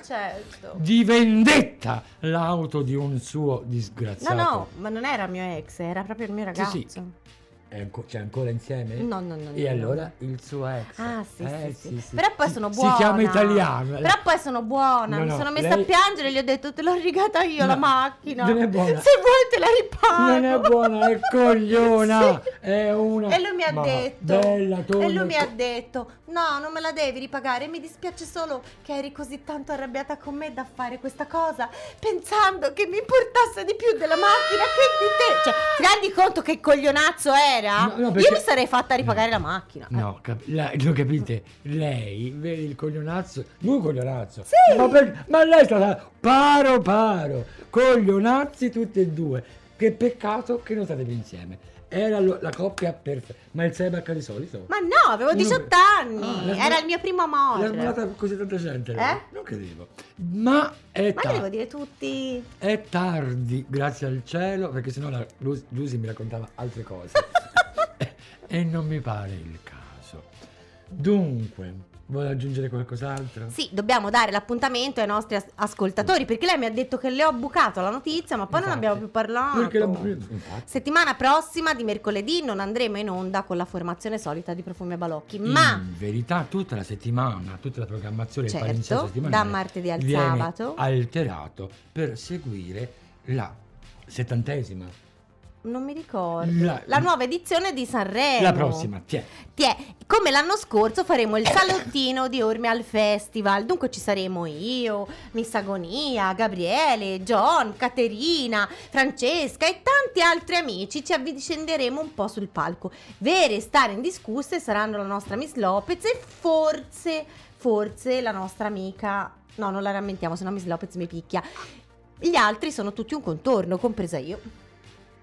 Certo. 0.05 0.73
di 0.77 1.03
vendetta 1.03 2.03
l'auto 2.19 2.83
di 2.83 2.93
un 2.93 3.17
suo 3.19 3.61
No, 3.61 3.63
disgraziato. 3.65 4.35
no, 4.35 4.67
ma 4.77 4.89
non 4.89 5.05
era 5.05 5.25
mio 5.25 5.43
ex, 5.57 5.79
era 5.79 6.03
proprio 6.03 6.27
il 6.27 6.33
mio 6.33 6.43
Sì, 6.53 6.59
ragazzo. 6.61 6.77
sì. 6.87 6.99
È 6.99 7.01
anco- 7.81 8.05
c'è 8.07 8.19
ancora 8.19 8.49
insieme? 8.49 8.95
No, 8.95 9.19
no, 9.19 9.35
no, 9.35 9.51
E 9.53 9.63
no, 9.63 9.69
allora 9.69 10.11
no. 10.17 10.27
il 10.29 10.41
suo 10.41 10.67
ex. 10.67 10.97
Ah, 10.99 11.23
sì, 11.35 11.43
Eh, 11.43 11.75
sì, 11.79 11.99
sì, 12.07 12.15
Però 12.15 12.31
poi 12.35 12.49
sono 12.49 12.69
buona. 12.69 12.91
Si 12.91 12.97
chiama 12.97 13.21
italiano. 13.21 13.97
Però 13.97 14.13
poi 14.23 14.37
sono 14.37 14.61
buona. 14.61 15.17
No, 15.17 15.23
Mi 15.23 15.29
no, 15.29 15.37
sono 15.37 15.51
messa 15.51 15.75
lei- 15.75 15.81
a 15.81 15.85
piangere 15.85 16.27
e 16.27 16.31
gli 16.31 16.37
ho 16.37 16.43
detto 16.43 16.73
te 16.73 16.81
l'ho 16.81 16.93
rigata 16.93 17.41
io 17.43 17.65
la 17.65 17.75
macchina. 17.75 18.45
non 18.45 18.61
è 18.61 18.67
buona. 18.67 18.99
Se 18.99 19.09
vuoi 19.19 19.47
te 19.51 19.59
la 19.59 19.67
ripago. 19.81 20.31
Non 20.31 20.45
è 20.45 20.59
buona, 20.59 21.09
è 21.09 21.19
cogliona. 21.31 22.41
Sì. 22.43 22.49
È 22.59 22.93
una. 22.93 23.35
E 23.35 23.39
lui 23.41 23.51
mi 23.55 23.63
ha 23.63 23.71
Ma 23.71 23.81
detto. 23.83 24.39
Bella, 24.39 24.77
tonda, 24.85 25.05
e 25.05 25.09
lui 25.11 25.25
mi 25.25 25.35
ha 25.35 25.47
detto: 25.47 26.11
No, 26.25 26.59
non 26.59 26.71
me 26.71 26.79
la 26.79 26.91
devi 26.91 27.19
ripagare. 27.19 27.67
Mi 27.67 27.79
dispiace 27.79 28.25
solo 28.25 28.61
che 28.81 28.95
eri 28.97 29.11
così 29.11 29.43
tanto 29.43 29.71
arrabbiata 29.71 30.17
con 30.17 30.35
me 30.35 30.53
da 30.53 30.65
fare 30.71 30.99
questa 30.99 31.27
cosa, 31.27 31.69
pensando 31.99 32.73
che 32.73 32.85
mi 32.87 32.97
importasse 32.97 33.65
di 33.65 33.75
più 33.75 33.97
della 33.97 34.15
macchina 34.15 34.63
che 34.75 34.85
di 34.99 35.09
te. 35.17 35.43
Cioè, 35.43 35.53
ti 35.77 35.83
rendi 35.93 36.13
conto 36.13 36.41
che 36.41 36.59
coglionazzo 36.59 37.31
era? 37.63 37.85
No, 37.85 37.93
no, 37.97 38.11
perché- 38.11 38.29
Io 38.29 38.35
mi 38.37 38.41
sarei 38.43 38.67
fatta 38.67 38.95
ripagare 38.95 39.29
la 39.29 39.37
macchina. 39.39 39.87
No, 39.89 40.19
cap- 40.21 40.41
la- 40.45 40.71
lo 40.81 40.91
capite? 40.93 41.43
Lei, 41.63 42.31
vedi 42.35 42.63
il 42.63 42.75
coglionazzo, 42.75 43.43
lui 43.59 43.79
coglionazzo. 43.81 44.43
Sì. 44.43 44.77
Ma, 44.77 44.87
per- 44.89 45.25
ma 45.29 45.43
lei 45.43 45.61
è 45.61 45.65
stata 45.65 46.09
paro 46.19 46.79
paro, 46.81 47.45
coglionazzi 47.69 48.69
tutti 48.69 48.99
e 48.99 49.07
due. 49.07 49.43
Che 49.75 49.91
peccato 49.91 50.61
che 50.63 50.75
non 50.75 50.85
state 50.85 51.03
più 51.03 51.13
insieme. 51.13 51.57
Era 51.93 52.19
la 52.19 52.49
coppia 52.55 52.91
perfetta. 52.93 53.39
Ma 53.51 53.63
il 53.65 53.73
Sebacca 53.75 54.13
di 54.13 54.21
solito? 54.21 54.65
Ma 54.67 54.79
no, 54.79 55.11
avevo 55.11 55.29
Uno- 55.31 55.37
18 55.39 55.75
anni. 55.99 56.21
Ah, 56.23 56.45
l'ha 56.45 56.65
era 56.65 56.79
il 56.79 56.85
mio 56.85 56.99
primo 56.99 57.17
L'ha 57.17 57.23
amore. 57.23 57.67
sbagliata 57.67 58.05
così 58.07 58.35
tanta 58.37 58.55
gente. 58.57 58.91
Eh? 58.93 59.21
Non 59.31 59.43
credevo. 59.43 59.87
Ma 60.15 60.73
è 60.91 61.13
Ma 61.13 61.21
ta- 61.21 61.29
che 61.29 61.33
devo 61.35 61.49
dire 61.49 61.67
tutti? 61.67 62.43
È 62.57 62.83
tardi, 62.89 63.63
grazie 63.67 64.07
al 64.07 64.21
cielo, 64.25 64.69
perché 64.69 64.91
sennò 64.91 65.09
la 65.09 65.25
Lu- 65.39 65.63
Lucy 65.69 65.97
mi 65.97 66.07
raccontava 66.07 66.47
altre 66.55 66.81
cose. 66.83 67.11
e 68.47 68.63
non 68.63 68.85
mi 68.87 68.99
pare 68.99 69.31
il 69.33 69.59
caso. 69.63 70.23
Dunque, 70.89 71.73
vuole 72.05 72.29
aggiungere 72.29 72.69
qualcos'altro? 72.69 73.45
Sì, 73.49 73.69
dobbiamo 73.71 74.09
dare 74.09 74.31
l'appuntamento 74.31 74.99
ai 75.01 75.07
nostri 75.07 75.35
as- 75.35 75.45
ascoltatori 75.55 76.25
perché 76.25 76.45
lei 76.45 76.57
mi 76.57 76.65
ha 76.65 76.71
detto 76.71 76.97
che 76.97 77.09
le 77.09 77.23
ho 77.23 77.31
bucato 77.33 77.81
la 77.81 77.89
notizia, 77.89 78.35
ma 78.37 78.45
poi 78.45 78.59
non 78.61 78.69
Infatti. 78.69 78.85
abbiamo 78.85 78.99
più 78.99 79.11
parlato. 79.11 79.59
Perché 79.59 79.77
infatti. 79.79 80.61
Settimana 80.65 81.15
prossima 81.15 81.73
di 81.73 81.83
mercoledì 81.83 82.43
non 82.43 82.59
andremo 82.59 82.97
in 82.97 83.09
onda 83.09 83.43
con 83.43 83.57
la 83.57 83.65
formazione 83.65 84.17
solita 84.17 84.53
di 84.53 84.61
Profumi 84.61 84.93
e 84.93 84.97
Balocchi, 84.97 85.39
ma 85.39 85.73
In 85.81 85.97
verità 85.97 86.45
tutta 86.47 86.75
la 86.75 86.83
settimana, 86.83 87.57
tutta 87.59 87.79
la 87.79 87.85
programmazione 87.85 88.49
Certo, 88.49 89.09
da 89.13 89.43
martedì 89.43 89.89
al 89.89 90.03
sabato. 90.03 90.73
alterato 90.75 91.69
per 91.91 92.17
seguire 92.17 92.93
la 93.25 93.51
settantesima, 94.05 94.85
non 95.63 95.83
mi 95.83 95.93
ricordo. 95.93 96.51
La- 96.63 96.81
La, 96.85 96.97
nuova 96.99 97.23
edizione 97.23 97.73
di 97.73 97.85
Sanremo. 97.85 98.41
la 98.41 98.53
prossima, 98.53 99.01
tiè. 99.05 99.23
Tiè, 99.53 99.75
come 100.07 100.31
l'anno 100.31 100.57
scorso 100.57 101.03
faremo 101.03 101.37
il 101.37 101.47
salottino 101.47 102.27
di 102.27 102.41
Orme 102.41 102.67
al 102.67 102.83
Festival. 102.83 103.65
Dunque 103.65 103.89
ci 103.89 103.99
saremo 103.99 104.45
io, 104.45 105.07
Miss 105.31 105.53
Agonia, 105.53 106.33
Gabriele, 106.33 107.21
John, 107.23 107.75
Caterina, 107.77 108.67
Francesca 108.89 109.67
e 109.67 109.81
tanti 109.83 110.21
altri 110.21 110.55
amici. 110.55 111.03
Ci 111.03 111.13
avvicenderemo 111.13 112.01
un 112.01 112.13
po' 112.13 112.27
sul 112.27 112.47
palco. 112.47 112.91
Vere 113.19 113.55
e 113.55 113.61
stare 113.61 113.93
indiscusse 113.93 114.59
saranno 114.59 114.97
la 114.97 115.03
nostra 115.03 115.35
Miss 115.35 115.53
Lopez 115.53 116.03
e 116.05 116.19
forse, 116.25 117.25
forse 117.57 118.21
la 118.21 118.31
nostra 118.31 118.67
amica. 118.67 119.31
No, 119.55 119.69
non 119.69 119.83
la 119.83 119.91
rammentiamo, 119.91 120.35
se 120.35 120.43
no 120.43 120.51
Miss 120.51 120.65
Lopez 120.65 120.95
mi 120.95 121.05
picchia. 121.07 121.41
Gli 122.19 122.35
altri 122.35 122.71
sono 122.71 122.91
tutti 122.91 123.13
un 123.13 123.21
contorno, 123.21 123.77
compresa 123.77 124.17
io. 124.17 124.39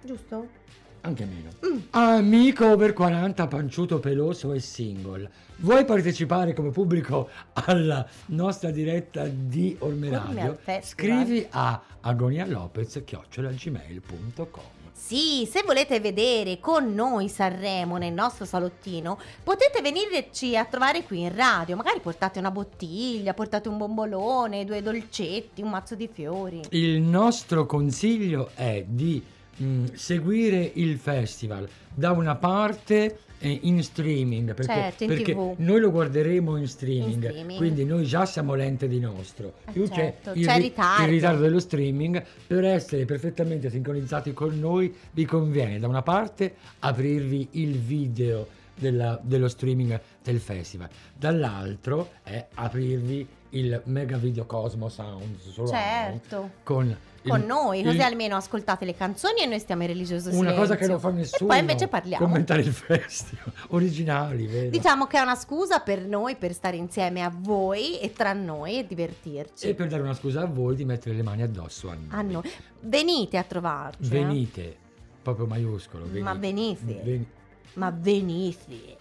Giusto? 0.02 0.58
Anche 1.02 1.24
meno. 1.24 1.48
Mm. 1.66 1.78
Amico 1.90 2.66
over 2.66 2.92
40, 2.92 3.46
panciuto, 3.46 4.00
peloso 4.00 4.52
e 4.52 4.60
single. 4.60 5.30
Vuoi 5.56 5.84
partecipare 5.86 6.52
come 6.52 6.68
pubblico 6.70 7.30
alla 7.52 8.06
nostra 8.26 8.70
diretta 8.70 9.26
di 9.26 9.74
Orme 9.80 10.08
Orme 10.08 10.34
Radio? 10.34 10.50
al 10.50 10.58
Festival. 10.58 11.24
Scrivi 11.24 11.46
a 11.50 11.82
agonialopez.gmail.com 12.00 14.62
Sì, 14.92 15.48
se 15.50 15.62
volete 15.64 16.00
vedere 16.00 16.58
con 16.60 16.92
noi 16.94 17.28
Sanremo 17.30 17.96
nel 17.96 18.12
nostro 18.12 18.44
salottino, 18.44 19.18
potete 19.42 19.80
venirci 19.80 20.54
a 20.56 20.66
trovare 20.66 21.04
qui 21.04 21.20
in 21.20 21.34
radio. 21.34 21.76
Magari 21.76 22.00
portate 22.00 22.38
una 22.38 22.50
bottiglia, 22.50 23.32
portate 23.32 23.68
un 23.68 23.78
bombolone, 23.78 24.66
due 24.66 24.82
dolcetti, 24.82 25.62
un 25.62 25.70
mazzo 25.70 25.94
di 25.94 26.08
fiori. 26.12 26.60
Il 26.70 27.00
nostro 27.00 27.64
consiglio 27.64 28.50
è 28.54 28.84
di 28.86 29.24
mm, 29.62 29.84
seguire 29.94 30.70
il 30.74 30.96
festival 30.98 31.68
da 31.92 32.10
una 32.12 32.36
parte 32.36 33.18
eh, 33.42 33.58
in 33.62 33.82
streaming 33.82 34.52
perché, 34.54 34.72
Certo, 34.72 35.04
in 35.04 35.08
perché 35.08 35.34
noi 35.56 35.80
lo 35.80 35.90
guarderemo 35.90 36.56
in 36.56 36.68
streaming, 36.68 37.22
In 37.24 37.28
streaming. 37.30 37.56
quindi 37.58 37.84
noi 37.84 38.04
già 38.04 38.26
siamo 38.26 38.54
lente 38.54 38.86
di 38.86 39.00
nostro 39.00 39.54
Eh, 39.66 39.72
più 39.72 39.86
certo, 39.88 40.32
c'è, 40.32 40.38
il, 40.38 40.44
c'è 40.46 40.56
ri- 40.56 40.62
ritardo. 40.62 41.02
il 41.04 41.08
ritardo 41.08 41.40
dello 41.42 41.58
streaming 41.60 42.22
per 42.46 42.64
essere 42.64 43.04
perfettamente 43.06 43.70
sincronizzati 43.70 44.32
con 44.34 44.58
noi 44.58 44.94
vi 45.12 45.24
conviene 45.24 45.78
da 45.78 45.88
una 45.88 46.02
parte 46.02 46.54
aprirvi 46.80 47.48
il 47.52 47.78
video 47.78 48.46
della- 48.74 49.18
dello 49.22 49.48
streaming 49.48 49.98
del 50.22 50.38
festival 50.38 50.88
dall'altro 51.16 52.10
è 52.22 52.46
aprirvi 52.54 53.26
il 53.50 53.80
mega 53.86 54.16
video 54.16 54.44
Cosmo 54.46 54.88
Sound 54.88 55.38
surround 55.38 55.70
Certo. 55.74 56.50
con 56.62 56.96
Con 57.28 57.40
il- 57.40 57.46
noi, 57.46 57.82
così 57.82 57.96
il- 57.96 58.02
almeno 58.02 58.36
ascoltate 58.36 58.84
le 58.86 58.94
canzoni 58.94 59.40
e 59.42 59.46
noi 59.46 59.58
stiamo 59.58 59.82
in 59.82 59.88
religioso 59.88 60.30
una 60.30 60.52
cosa 60.54 60.74
che 60.76 60.84
silenzio. 60.84 60.88
non 60.88 61.00
fa 61.00 61.10
nessuno 61.10 61.50
E 61.50 61.52
poi 61.54 61.58
invece 61.60 61.88
parliamo. 61.88 62.24
commentare 62.24 62.62
il 62.62 62.72
festival 62.72 63.52
originali 63.70 64.46
vero? 64.46 64.70
Diciamo 64.70 65.06
che 65.06 65.18
è 65.18 65.20
una 65.20 65.34
scusa 65.34 65.80
per 65.80 66.04
noi 66.06 66.36
per 66.36 66.52
stare 66.54 66.76
insieme 66.76 67.22
a 67.22 67.30
voi 67.34 68.00
e 68.00 68.12
tra 68.12 68.32
noi 68.32 68.78
e 68.78 68.86
divertirci. 68.86 69.68
e 69.68 69.74
per 69.74 69.88
dare 69.88 70.02
una 70.02 70.14
scusa 70.14 70.40
a 70.42 70.46
voi 70.46 70.74
di 70.76 70.84
mettere 70.86 71.14
le 71.14 71.22
mani 71.22 71.42
addosso 71.42 71.90
a 71.90 71.94
noi, 71.94 72.06
A 72.10 72.22
noi. 72.22 72.50
Venite 72.80 73.36
a 73.36 73.42
trovarci. 73.42 74.04
eh. 74.04 74.08
venite 74.08 74.76
proprio 75.22 75.44
maiuscolo 75.46 76.04
venite. 76.04 76.22
Ma 76.22 76.34
venite. 76.34 77.00
Ven- 77.04 77.26
Ma 77.74 77.90
venite. 77.96 78.96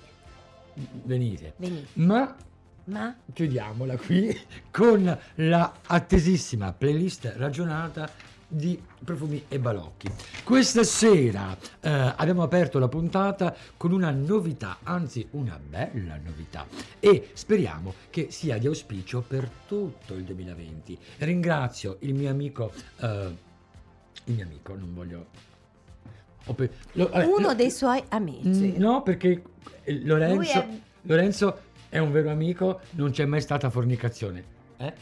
venite 1.04 1.54
Venite. 1.58 1.88
ma 1.94 2.36
Ma 2.90 3.16
chiudiamola 3.34 3.98
qui 3.98 4.36
con 4.72 5.18
la 5.36 5.74
attesissima 5.86 6.74
playlist 6.74 7.34
ragionata 7.38 8.10
di 8.52 8.82
profumi 9.04 9.44
e 9.48 9.60
balocchi. 9.60 10.10
Questa 10.44 10.82
sera 10.84 11.56
eh, 11.82 11.90
abbiamo 12.16 12.42
aperto 12.42 12.80
la 12.80 12.88
puntata 12.88 13.56
con 13.78 13.92
una 13.92 14.10
novità, 14.10 14.78
anzi 14.82 15.28
una 15.32 15.60
bella 15.64 16.18
novità 16.18 16.66
e 17.00 17.30
speriamo 17.34 17.94
che 18.10 18.32
sia 18.32 18.58
di 18.58 18.66
auspicio 18.66 19.22
per 19.22 19.48
tutto 19.68 20.16
il 20.16 20.24
2020. 20.24 20.98
Ringrazio 21.20 21.98
il 22.00 22.16
mio 22.16 22.32
amico, 22.32 22.72
eh, 23.02 23.36
il 24.24 24.34
mio 24.34 24.46
amico, 24.46 24.76
non 24.76 24.96
voglio... 24.96 25.28
ho 26.46 26.54
pe- 26.56 26.72
lo- 26.94 27.10
vabbè, 27.10 27.26
uno 27.26 27.40
lo- 27.50 27.54
dei 27.54 27.70
suoi 27.70 28.02
amici. 28.10 28.78
No, 28.80 29.04
perché 29.04 29.44
eh, 29.84 30.02
Lorenzo, 30.06 30.52
è- 30.60 30.68
Lorenzo 31.04 31.60
è 31.90 31.98
un 31.98 32.12
vero 32.12 32.30
amico, 32.32 32.80
non 32.92 33.12
c'è 33.12 33.26
mai 33.26 33.42
stata 33.42 33.70
fornicazione. 33.70 34.44
eh? 34.78 34.94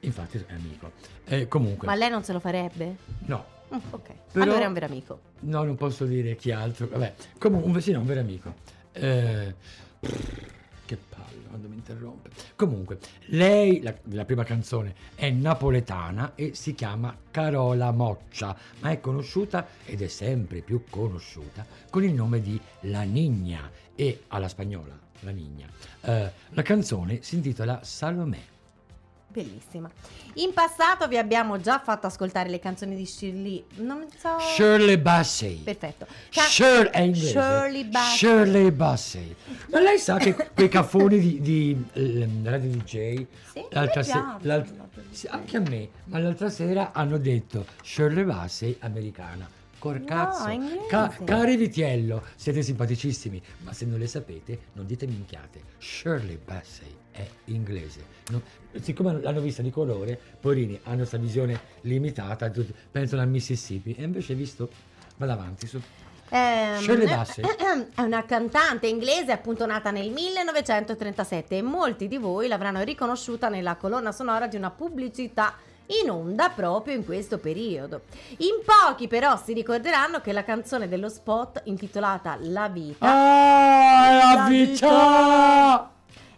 Infatti 0.00 0.38
è 0.46 0.52
amico. 0.54 0.90
Eh, 1.24 1.46
comunque, 1.48 1.86
Ma 1.86 1.94
lei 1.94 2.10
non 2.10 2.22
se 2.24 2.32
lo 2.32 2.40
farebbe? 2.40 2.96
no, 3.26 3.46
Mm, 3.72 3.78
ok, 3.88 4.10
Però- 4.32 4.44
allora 4.44 4.64
è 4.64 4.66
un 4.66 4.72
vero 4.74 4.84
amico. 4.86 5.20
no, 5.40 5.62
non 5.62 5.76
posso 5.76 6.04
dire 6.04 6.36
chi 6.36 6.50
altro. 6.50 6.88
Vabbè, 6.88 7.14
comunque, 7.38 7.80
sì, 7.80 7.92
no, 7.92 8.00
un 8.00 8.06
vero 8.06 8.20
amico. 8.20 8.54
Eh, 8.92 9.54
che 10.84 10.98
palle 11.08 11.40
quando 11.48 11.68
mi 11.68 11.76
interrompe. 11.76 12.28
Comunque, 12.54 12.98
lei, 13.28 13.80
la, 13.80 13.94
la 14.10 14.24
prima 14.26 14.44
canzone, 14.44 14.94
è 15.14 15.30
napoletana 15.30 16.32
e 16.34 16.50
si 16.54 16.74
chiama 16.74 17.16
Carola 17.30 17.92
Moccia, 17.92 18.54
ma 18.80 18.90
è 18.90 19.00
conosciuta 19.00 19.66
ed 19.86 20.02
è 20.02 20.08
sempre 20.08 20.60
più 20.60 20.84
conosciuta 20.90 21.64
con 21.88 22.04
il 22.04 22.12
nome 22.12 22.42
di 22.42 22.60
La 22.80 23.02
Nigna 23.02 23.70
e 23.94 24.24
alla 24.28 24.48
spagnola, 24.48 24.98
La 25.22 25.30
Nigna. 25.30 25.66
Eh, 26.02 26.30
la 26.50 26.62
canzone 26.62 27.18
si 27.22 27.36
intitola 27.36 27.80
Salomè. 27.82 28.38
Bellissima. 29.28 29.90
In 30.34 30.52
passato 30.52 31.08
vi 31.08 31.16
abbiamo 31.16 31.58
già 31.58 31.78
fatto 31.78 32.06
ascoltare 32.06 32.50
le 32.50 32.58
canzoni 32.58 32.94
di 32.94 33.06
Shirley. 33.06 33.64
Non 33.76 34.06
so. 34.18 34.38
Shirley 34.38 34.98
Bassey. 34.98 35.56
Perfetto. 35.62 36.06
Ca- 36.30 36.42
Shirley 36.42 36.90
è 36.90 37.00
inglese. 37.00 37.28
Shirley 37.30 37.84
Bassey. 37.84 38.16
Shirley 38.16 38.70
Bassey. 38.72 39.36
Ma 39.70 39.80
lei 39.80 39.98
sa 39.98 40.18
che 40.18 40.34
quei 40.54 40.68
cafoni 40.68 41.18
di, 41.18 41.40
di 41.40 41.84
ehm, 41.94 42.46
Radio 42.46 42.70
DJ 42.72 43.26
Sì, 43.52 43.64
l'altra 43.70 44.00
mi 44.00 44.06
se- 44.06 44.12
piace 44.12 44.36
l'alt- 44.46 44.74
sì, 45.10 45.26
anche 45.28 45.56
a 45.56 45.60
me, 45.60 45.88
ma 46.04 46.18
l'altra 46.18 46.50
sera 46.50 46.92
hanno 46.92 47.16
detto 47.16 47.64
Shirley 47.82 48.24
Bassey 48.24 48.76
americana. 48.80 49.48
Cor 49.82 49.98
No, 49.98 50.48
inglese. 50.52 51.24
cari 51.24 51.56
Vitiello, 51.56 52.22
siete 52.36 52.62
simpaticissimi, 52.62 53.42
ma 53.64 53.72
se 53.72 53.84
non 53.84 53.98
le 53.98 54.06
sapete, 54.06 54.66
non 54.74 54.86
dite 54.86 55.08
minchiate. 55.08 55.60
Shirley 55.78 56.36
Bassey 56.38 56.94
è 57.10 57.26
inglese. 57.46 58.04
No- 58.30 58.42
siccome 58.80 59.20
l'hanno 59.20 59.40
vista 59.40 59.60
di 59.60 59.70
colore, 59.70 60.16
poverini, 60.38 60.78
hanno 60.84 60.98
questa 60.98 61.16
visione 61.16 61.58
limitata, 61.80 62.48
pensano 62.92 63.22
al 63.22 63.28
Mississippi, 63.28 63.96
e 63.98 64.04
invece 64.04 64.34
visto, 64.34 64.70
vado 65.16 65.32
avanti 65.32 65.66
su. 65.66 65.80
Ehm, 66.28 66.78
Shirley 66.80 67.08
Bassey. 67.08 67.42
È 67.96 68.02
una 68.02 68.24
cantante 68.24 68.86
inglese 68.86 69.32
appunto 69.32 69.66
nata 69.66 69.90
nel 69.90 70.12
1937 70.12 71.56
e 71.56 71.62
molti 71.62 72.06
di 72.06 72.18
voi 72.18 72.46
l'avranno 72.46 72.82
riconosciuta 72.82 73.48
nella 73.48 73.74
colonna 73.74 74.12
sonora 74.12 74.46
di 74.46 74.54
una 74.54 74.70
pubblicità 74.70 75.56
in 76.02 76.10
onda 76.10 76.48
proprio 76.50 76.94
in 76.94 77.04
questo 77.04 77.38
periodo. 77.38 78.02
In 78.38 78.62
pochi 78.64 79.08
però 79.08 79.36
si 79.36 79.52
ricorderanno 79.52 80.20
che 80.20 80.32
la 80.32 80.44
canzone 80.44 80.88
dello 80.88 81.08
spot 81.08 81.62
intitolata 81.64 82.36
La 82.40 82.68
vita 82.68 83.06
Ah, 83.06 84.10
la 84.12 84.34
La 84.34 84.48
vita! 84.48 85.90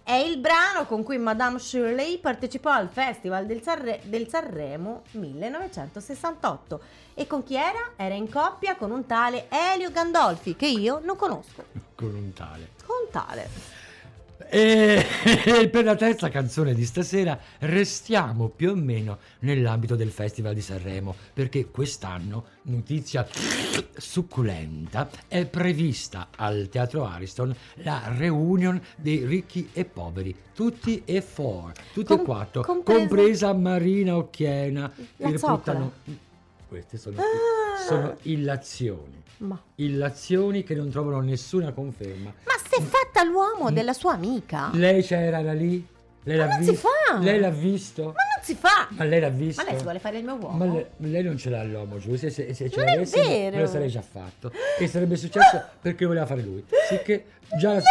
è 0.03 0.13
il 0.15 0.37
brano 0.39 0.85
con 0.87 1.03
cui 1.03 1.17
Madame 1.19 1.59
Shirley 1.59 2.19
partecipò 2.19 2.71
al 2.71 2.89
Festival 2.89 3.47
del, 3.47 3.63
Sanre- 3.63 4.01
del 4.05 4.29
Sanremo 4.29 5.03
1968. 5.13 6.81
E 7.15 7.27
con 7.27 7.43
chi 7.45 7.55
era? 7.57 7.93
Era 7.97 8.15
in 8.15 8.29
coppia 8.29 8.75
con 8.77 8.91
un 8.91 9.07
tale 9.07 9.47
Elio 9.49 9.91
Gandolfi, 9.91 10.57
che 10.57 10.67
io 10.67 11.01
non 11.05 11.17
conosco. 11.17 11.65
Con 11.95 12.15
un 12.15 12.33
tale. 12.33 12.71
Con 12.85 13.07
tale. 13.11 13.49
E 14.49 15.05
per 15.71 15.85
la 15.85 15.97
terza 15.97 16.29
canzone 16.29 16.75
di 16.75 16.85
stasera 16.85 17.39
restiamo 17.61 18.49
più 18.49 18.71
o 18.71 18.75
meno 18.75 19.19
nell'ambito 19.41 19.97
del 19.97 20.11
Festival 20.11 20.55
di 20.55 20.61
Sanremo, 20.61 21.15
perché 21.33 21.67
quest'anno, 21.71 22.45
notizia 22.63 23.27
succulenta, 23.97 25.09
è 25.29 25.47
prevista 25.47 26.29
al 26.37 26.69
Teatro 26.71 27.05
Ariston 27.05 27.55
la 27.77 28.03
reunion 28.17 28.81
dei 28.97 29.25
ricchi 29.25 29.71
e 29.73 29.85
poveri, 29.85 30.35
tutti 30.55 31.03
e 31.05 31.21
four, 31.21 31.73
tutti 31.93 32.13
e 32.13 32.17
Com- 32.17 32.25
quattro, 32.25 32.63
compresa- 32.63 32.99
compresa 32.99 33.53
Marina 33.55 34.17
Occhiena, 34.17 34.93
La 35.17 35.31
puttano- 35.31 35.93
Queste 36.69 36.97
sono, 36.99 37.17
Ah. 37.21 37.85
sono 37.87 38.17
illazioni, 38.23 39.23
Ma, 39.39 39.61
illazioni 39.77 40.65
che 40.65 40.75
non 40.75 40.91
trovano 40.91 41.21
nessuna 41.21 41.73
conferma. 41.73 42.33
ma 42.45 42.53
si 42.77 42.83
è 42.83 42.85
fatta 42.85 43.23
l'uomo 43.25 43.71
della 43.71 43.93
sua 43.93 44.13
amica? 44.13 44.69
Ma 44.73 44.77
Lei 44.79 45.03
c'era 45.03 45.41
lì? 45.53 45.87
Lei 46.27 46.37
l'ha 46.39 46.47
non 46.47 46.63
si 46.63 46.71
visto? 46.71 46.89
fa! 46.89 47.19
Lei 47.19 47.39
l'ha 47.39 47.51
visto? 47.51 48.03
non 48.03 48.15
si 48.43 48.55
fa! 48.55 48.89
Ma 48.91 49.05
lei 49.05 49.21
l'ha 49.21 49.29
visto? 49.29 49.63
Ma 49.63 49.69
lei 49.69 49.77
si 49.77 49.83
vuole 49.85 49.99
fare 49.99 50.17
il 50.19 50.25
mio 50.25 50.35
uomo? 50.37 50.57
Ma 50.57 50.73
le- 50.73 50.91
lei 50.97 51.23
non 51.23 51.37
ce 51.37 51.51
l'ha 51.51 51.63
l'uomo, 51.65 51.99
giù. 51.99 52.15
Se, 52.17 52.31
se, 52.31 52.55
se 52.55 52.71
ce 52.71 52.79
Non 52.81 52.89
è 52.89 52.93
l'avesse, 52.93 53.21
vero! 53.21 53.57
me 53.57 53.63
lo 53.63 53.69
sarei 53.69 53.89
già 53.91 54.01
fatto. 54.01 54.51
E 54.79 54.87
sarebbe 54.89 55.17
successo 55.17 55.63
perché 55.83 56.07
voleva 56.07 56.25
fare 56.25 56.41
lui. 56.41 56.65
Sicché 56.89 57.27
già. 57.59 57.75
No! 57.75 57.83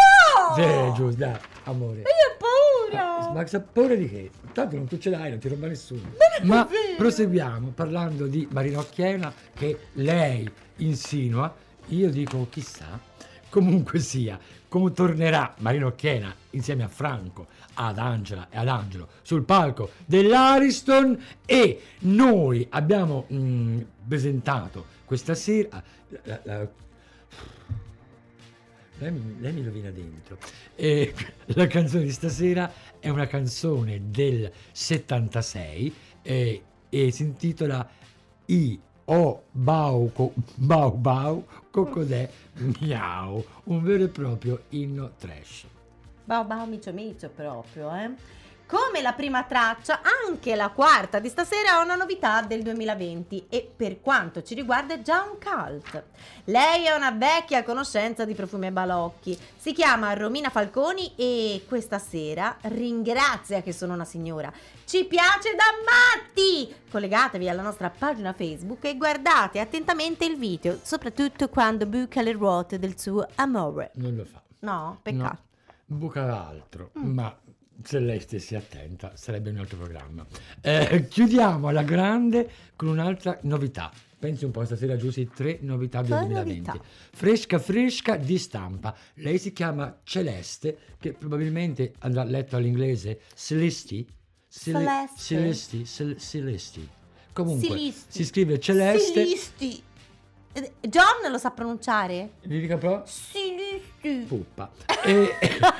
Sì, 0.56 0.92
giù, 0.96 1.10
dai, 1.10 1.36
amore. 1.64 2.00
Io 2.00 2.04
ho 2.04 2.36
paura! 2.90 3.30
Ma 3.32 3.46
sa 3.46 3.60
paura 3.60 3.94
di 3.94 4.08
che? 4.10 4.30
Tanto 4.52 4.74
non 4.76 4.86
tu 4.88 4.98
ce 4.98 5.10
l'hai, 5.10 5.30
non 5.30 5.38
ti 5.38 5.48
ruba 5.48 5.68
nessuno. 5.68 6.02
Ma 6.42 6.64
vero! 6.68 6.96
proseguiamo 6.96 7.68
parlando 7.68 8.26
di 8.26 8.48
Marina 8.50 8.80
Occhiena 8.80 9.32
che 9.54 9.78
lei 9.92 10.50
insinua. 10.78 11.54
Io 11.88 12.10
dico 12.10 12.48
chissà. 12.50 12.98
Comunque 13.48 14.00
sia, 14.00 14.36
come 14.74 14.90
tornerà 14.90 15.54
Marina 15.58 15.86
Occhiena 15.86 16.34
insieme 16.50 16.82
a 16.82 16.88
Franco, 16.88 17.46
ad 17.74 17.96
Angela 17.96 18.48
e 18.50 18.58
ad 18.58 18.66
Angelo 18.66 19.06
sul 19.22 19.44
palco 19.44 19.90
dell'Ariston 20.04 21.16
e 21.46 21.80
noi 22.00 22.66
abbiamo 22.70 23.28
mm, 23.32 23.80
presentato 24.08 24.84
questa 25.04 25.36
sera 25.36 25.80
la- 26.24 26.40
la- 26.42 26.68
lei 28.98 29.12
mi, 29.12 29.36
lei 29.38 29.52
mi 29.52 29.62
rovina 29.62 29.90
dentro. 29.90 30.38
E 30.74 31.14
la 31.54 31.68
canzone 31.68 32.02
di 32.02 32.10
stasera 32.10 32.72
è 32.98 33.08
una 33.10 33.28
canzone 33.28 34.10
del 34.10 34.50
76 34.72 35.94
eh, 36.20 36.62
e 36.88 37.10
si 37.12 37.22
intitola 37.22 37.88
I 38.46 38.80
O 39.06 39.42
Bau 39.52 40.10
Bau 40.56 40.90
Bau 40.96 41.44
Cocodè 41.70 42.30
Miau, 42.80 43.44
un 43.64 43.82
vero 43.82 44.04
e 44.04 44.08
proprio 44.08 44.62
inno 44.70 45.10
trash. 45.18 45.66
Bao 46.24 46.44
bao 46.44 46.66
micio 46.66 46.92
micio 46.92 47.28
proprio, 47.28 47.94
eh. 47.94 48.14
Come 48.66 49.02
la 49.02 49.12
prima 49.12 49.44
traccia, 49.44 50.00
anche 50.26 50.56
la 50.56 50.70
quarta 50.70 51.18
di 51.18 51.28
stasera 51.28 51.72
ha 51.72 51.82
una 51.82 51.96
novità 51.96 52.40
del 52.40 52.62
2020 52.62 53.46
e 53.50 53.70
per 53.76 54.00
quanto 54.00 54.42
ci 54.42 54.54
riguarda 54.54 54.94
è 54.94 55.02
già 55.02 55.22
un 55.22 55.36
cult. 55.38 56.02
Lei 56.44 56.86
è 56.86 56.94
una 56.94 57.10
vecchia 57.10 57.62
conoscenza 57.62 58.24
di 58.24 58.32
Profumi 58.32 58.68
e 58.68 58.72
Balocchi, 58.72 59.38
si 59.56 59.74
chiama 59.74 60.14
Romina 60.14 60.48
Falconi 60.48 61.12
e 61.14 61.66
questa 61.68 61.98
sera 61.98 62.56
ringrazia 62.62 63.60
che 63.60 63.72
sono 63.72 63.92
una 63.92 64.06
signora. 64.06 64.50
Ci 64.86 65.04
piace 65.04 65.54
da 65.54 65.64
matti! 65.84 66.74
Collegatevi 66.90 67.48
alla 67.48 67.62
nostra 67.62 67.90
pagina 67.90 68.32
Facebook 68.32 68.82
e 68.86 68.96
guardate 68.96 69.60
attentamente 69.60 70.24
il 70.24 70.38
video, 70.38 70.78
soprattutto 70.82 71.50
quando 71.50 71.84
buca 71.84 72.22
le 72.22 72.32
ruote 72.32 72.78
del 72.78 72.98
suo 72.98 73.28
amore. 73.34 73.90
Non 73.96 74.16
lo 74.16 74.24
fa. 74.24 74.40
No, 74.60 75.00
peccato. 75.02 75.42
No, 75.86 75.98
buca 75.98 76.46
altro, 76.46 76.90
ma 76.94 77.36
se 77.82 77.98
lei 77.98 78.20
stesse 78.20 78.56
attenta 78.56 79.12
sarebbe 79.16 79.50
un 79.50 79.58
altro 79.58 79.76
programma. 79.78 80.26
Eh, 80.60 81.06
chiudiamo 81.08 81.68
alla 81.68 81.82
grande 81.82 82.48
con 82.76 82.88
un'altra 82.88 83.38
novità. 83.42 83.92
Pensi 84.18 84.44
un 84.46 84.52
po' 84.52 84.64
stasera 84.64 84.96
Giussi, 84.96 85.28
tre 85.34 85.58
novità 85.60 86.00
del 86.00 86.16
Tre 86.16 86.26
2020. 86.26 86.66
novità. 86.68 86.84
Fresca 87.12 87.58
fresca 87.58 88.16
di 88.16 88.38
stampa. 88.38 88.96
Lei 89.14 89.38
si 89.38 89.52
chiama 89.52 90.00
Celeste, 90.02 90.78
che 90.98 91.12
probabilmente 91.12 91.92
andrà 91.98 92.24
letto 92.24 92.56
all'inglese 92.56 93.20
Celesti. 93.34 94.06
Cele-. 94.48 95.08
Celesti, 95.18 95.84
Cel- 95.84 96.18
Celesti. 96.18 96.88
Comunque 97.34 97.66
Silisti. 97.66 98.12
si 98.12 98.24
scrive 98.24 98.58
Celeste. 98.60 99.24
Silisti. 99.26 99.82
John 100.80 101.30
lo 101.30 101.36
sa 101.38 101.50
pronunciare? 101.50 102.34
Mi 102.44 102.60
dica 102.60 102.78
però? 102.78 103.02
Silisti. 103.04 104.24
puppa. 104.26 104.70
E, 105.04 105.28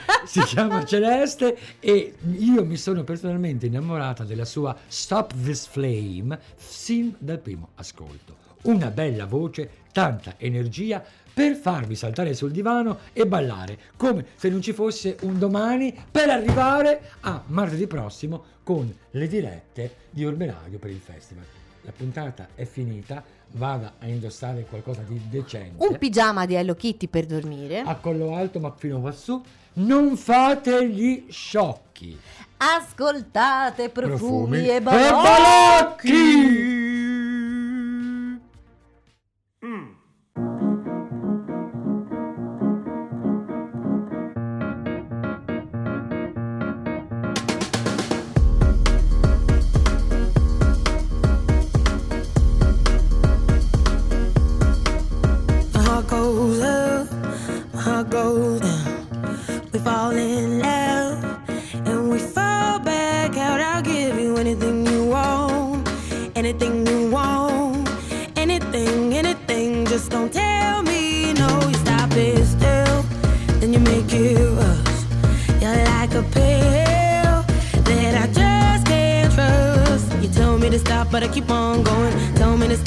si 0.27 0.41
chiama 0.43 0.85
Celeste 0.85 1.57
e 1.81 2.15
io 2.39 2.65
mi 2.65 2.77
sono 2.77 3.05
personalmente 3.05 3.67
innamorata 3.67 4.25
della 4.25 4.45
sua 4.45 4.77
Stop 4.87 5.35
This 5.43 5.67
Flame 5.67 6.39
sin 6.57 7.15
dal 7.19 7.39
primo 7.39 7.71
ascolto. 7.77 8.43
Una 8.63 8.91
bella 8.91 9.27
voce, 9.27 9.69
tanta 9.93 10.35
energia 10.39 11.05
per 11.35 11.57
farvi 11.57 11.97
saltare 11.97 12.33
sul 12.33 12.53
divano 12.53 13.01
e 13.13 13.27
ballare, 13.27 13.79
come 13.97 14.25
se 14.37 14.49
non 14.49 14.63
ci 14.63 14.73
fosse 14.73 15.17
un 15.23 15.39
domani 15.39 15.95
per 16.11 16.31
arrivare 16.31 17.11
a 17.21 17.43
martedì 17.47 17.87
prossimo 17.87 18.45
con 18.63 18.93
le 19.11 19.27
dirette 19.27 19.97
di 20.11 20.25
Orme 20.25 20.47
Radio 20.47 20.79
per 20.79 20.91
il 20.91 21.01
festival. 21.01 21.45
La 21.83 21.93
puntata 21.95 22.49
è 22.55 22.65
finita, 22.65 23.23
vada 23.57 23.95
a 24.01 24.07
indossare 24.07 24.65
qualcosa 24.69 25.03
di 25.07 25.21
decente 25.29 25.85
Un 25.87 25.97
pigiama 25.99 26.45
di 26.47 26.55
Hello 26.55 26.75
Kitty 26.75 27.07
per 27.09 27.27
dormire. 27.27 27.81
a 27.81 27.95
collo 27.97 28.35
alto 28.35 28.59
ma 28.61 28.73
fino 28.77 29.01
quassù 29.01 29.41
non 29.75 30.17
fate 30.17 30.89
gli 30.89 31.27
sciocchi 31.29 32.19
Ascoltate 32.57 33.91
profumi, 33.91 34.69
e 34.69 34.81
balocchi! 34.81 35.13
balocchi. 35.13 36.94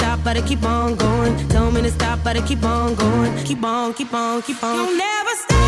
Stop, 0.08 0.24
but 0.24 0.36
I 0.36 0.42
keep 0.42 0.62
on 0.64 0.96
going. 0.96 1.48
Tell 1.48 1.70
me 1.70 1.82
to 1.82 1.90
stop, 1.90 2.18
but 2.24 2.36
I 2.36 2.46
keep 2.46 2.62
on 2.64 2.94
going. 2.94 3.44
Keep 3.44 3.62
on, 3.62 3.92
keep 3.94 4.14
on, 4.14 4.42
keep 4.42 4.62
on. 4.62 4.74
You'll 4.74 4.96
never 4.96 5.34
stop 5.44 5.67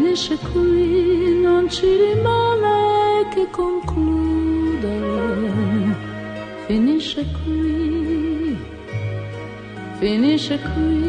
finisce 0.00 0.36
qui, 0.38 1.40
non 1.42 1.68
ci 1.68 1.84
rimane 1.84 3.28
che 3.28 3.46
concludere. 3.50 4.88
Finisce 6.66 7.26
qui, 7.44 8.56
finisce 9.98 10.58
qui 10.72 10.99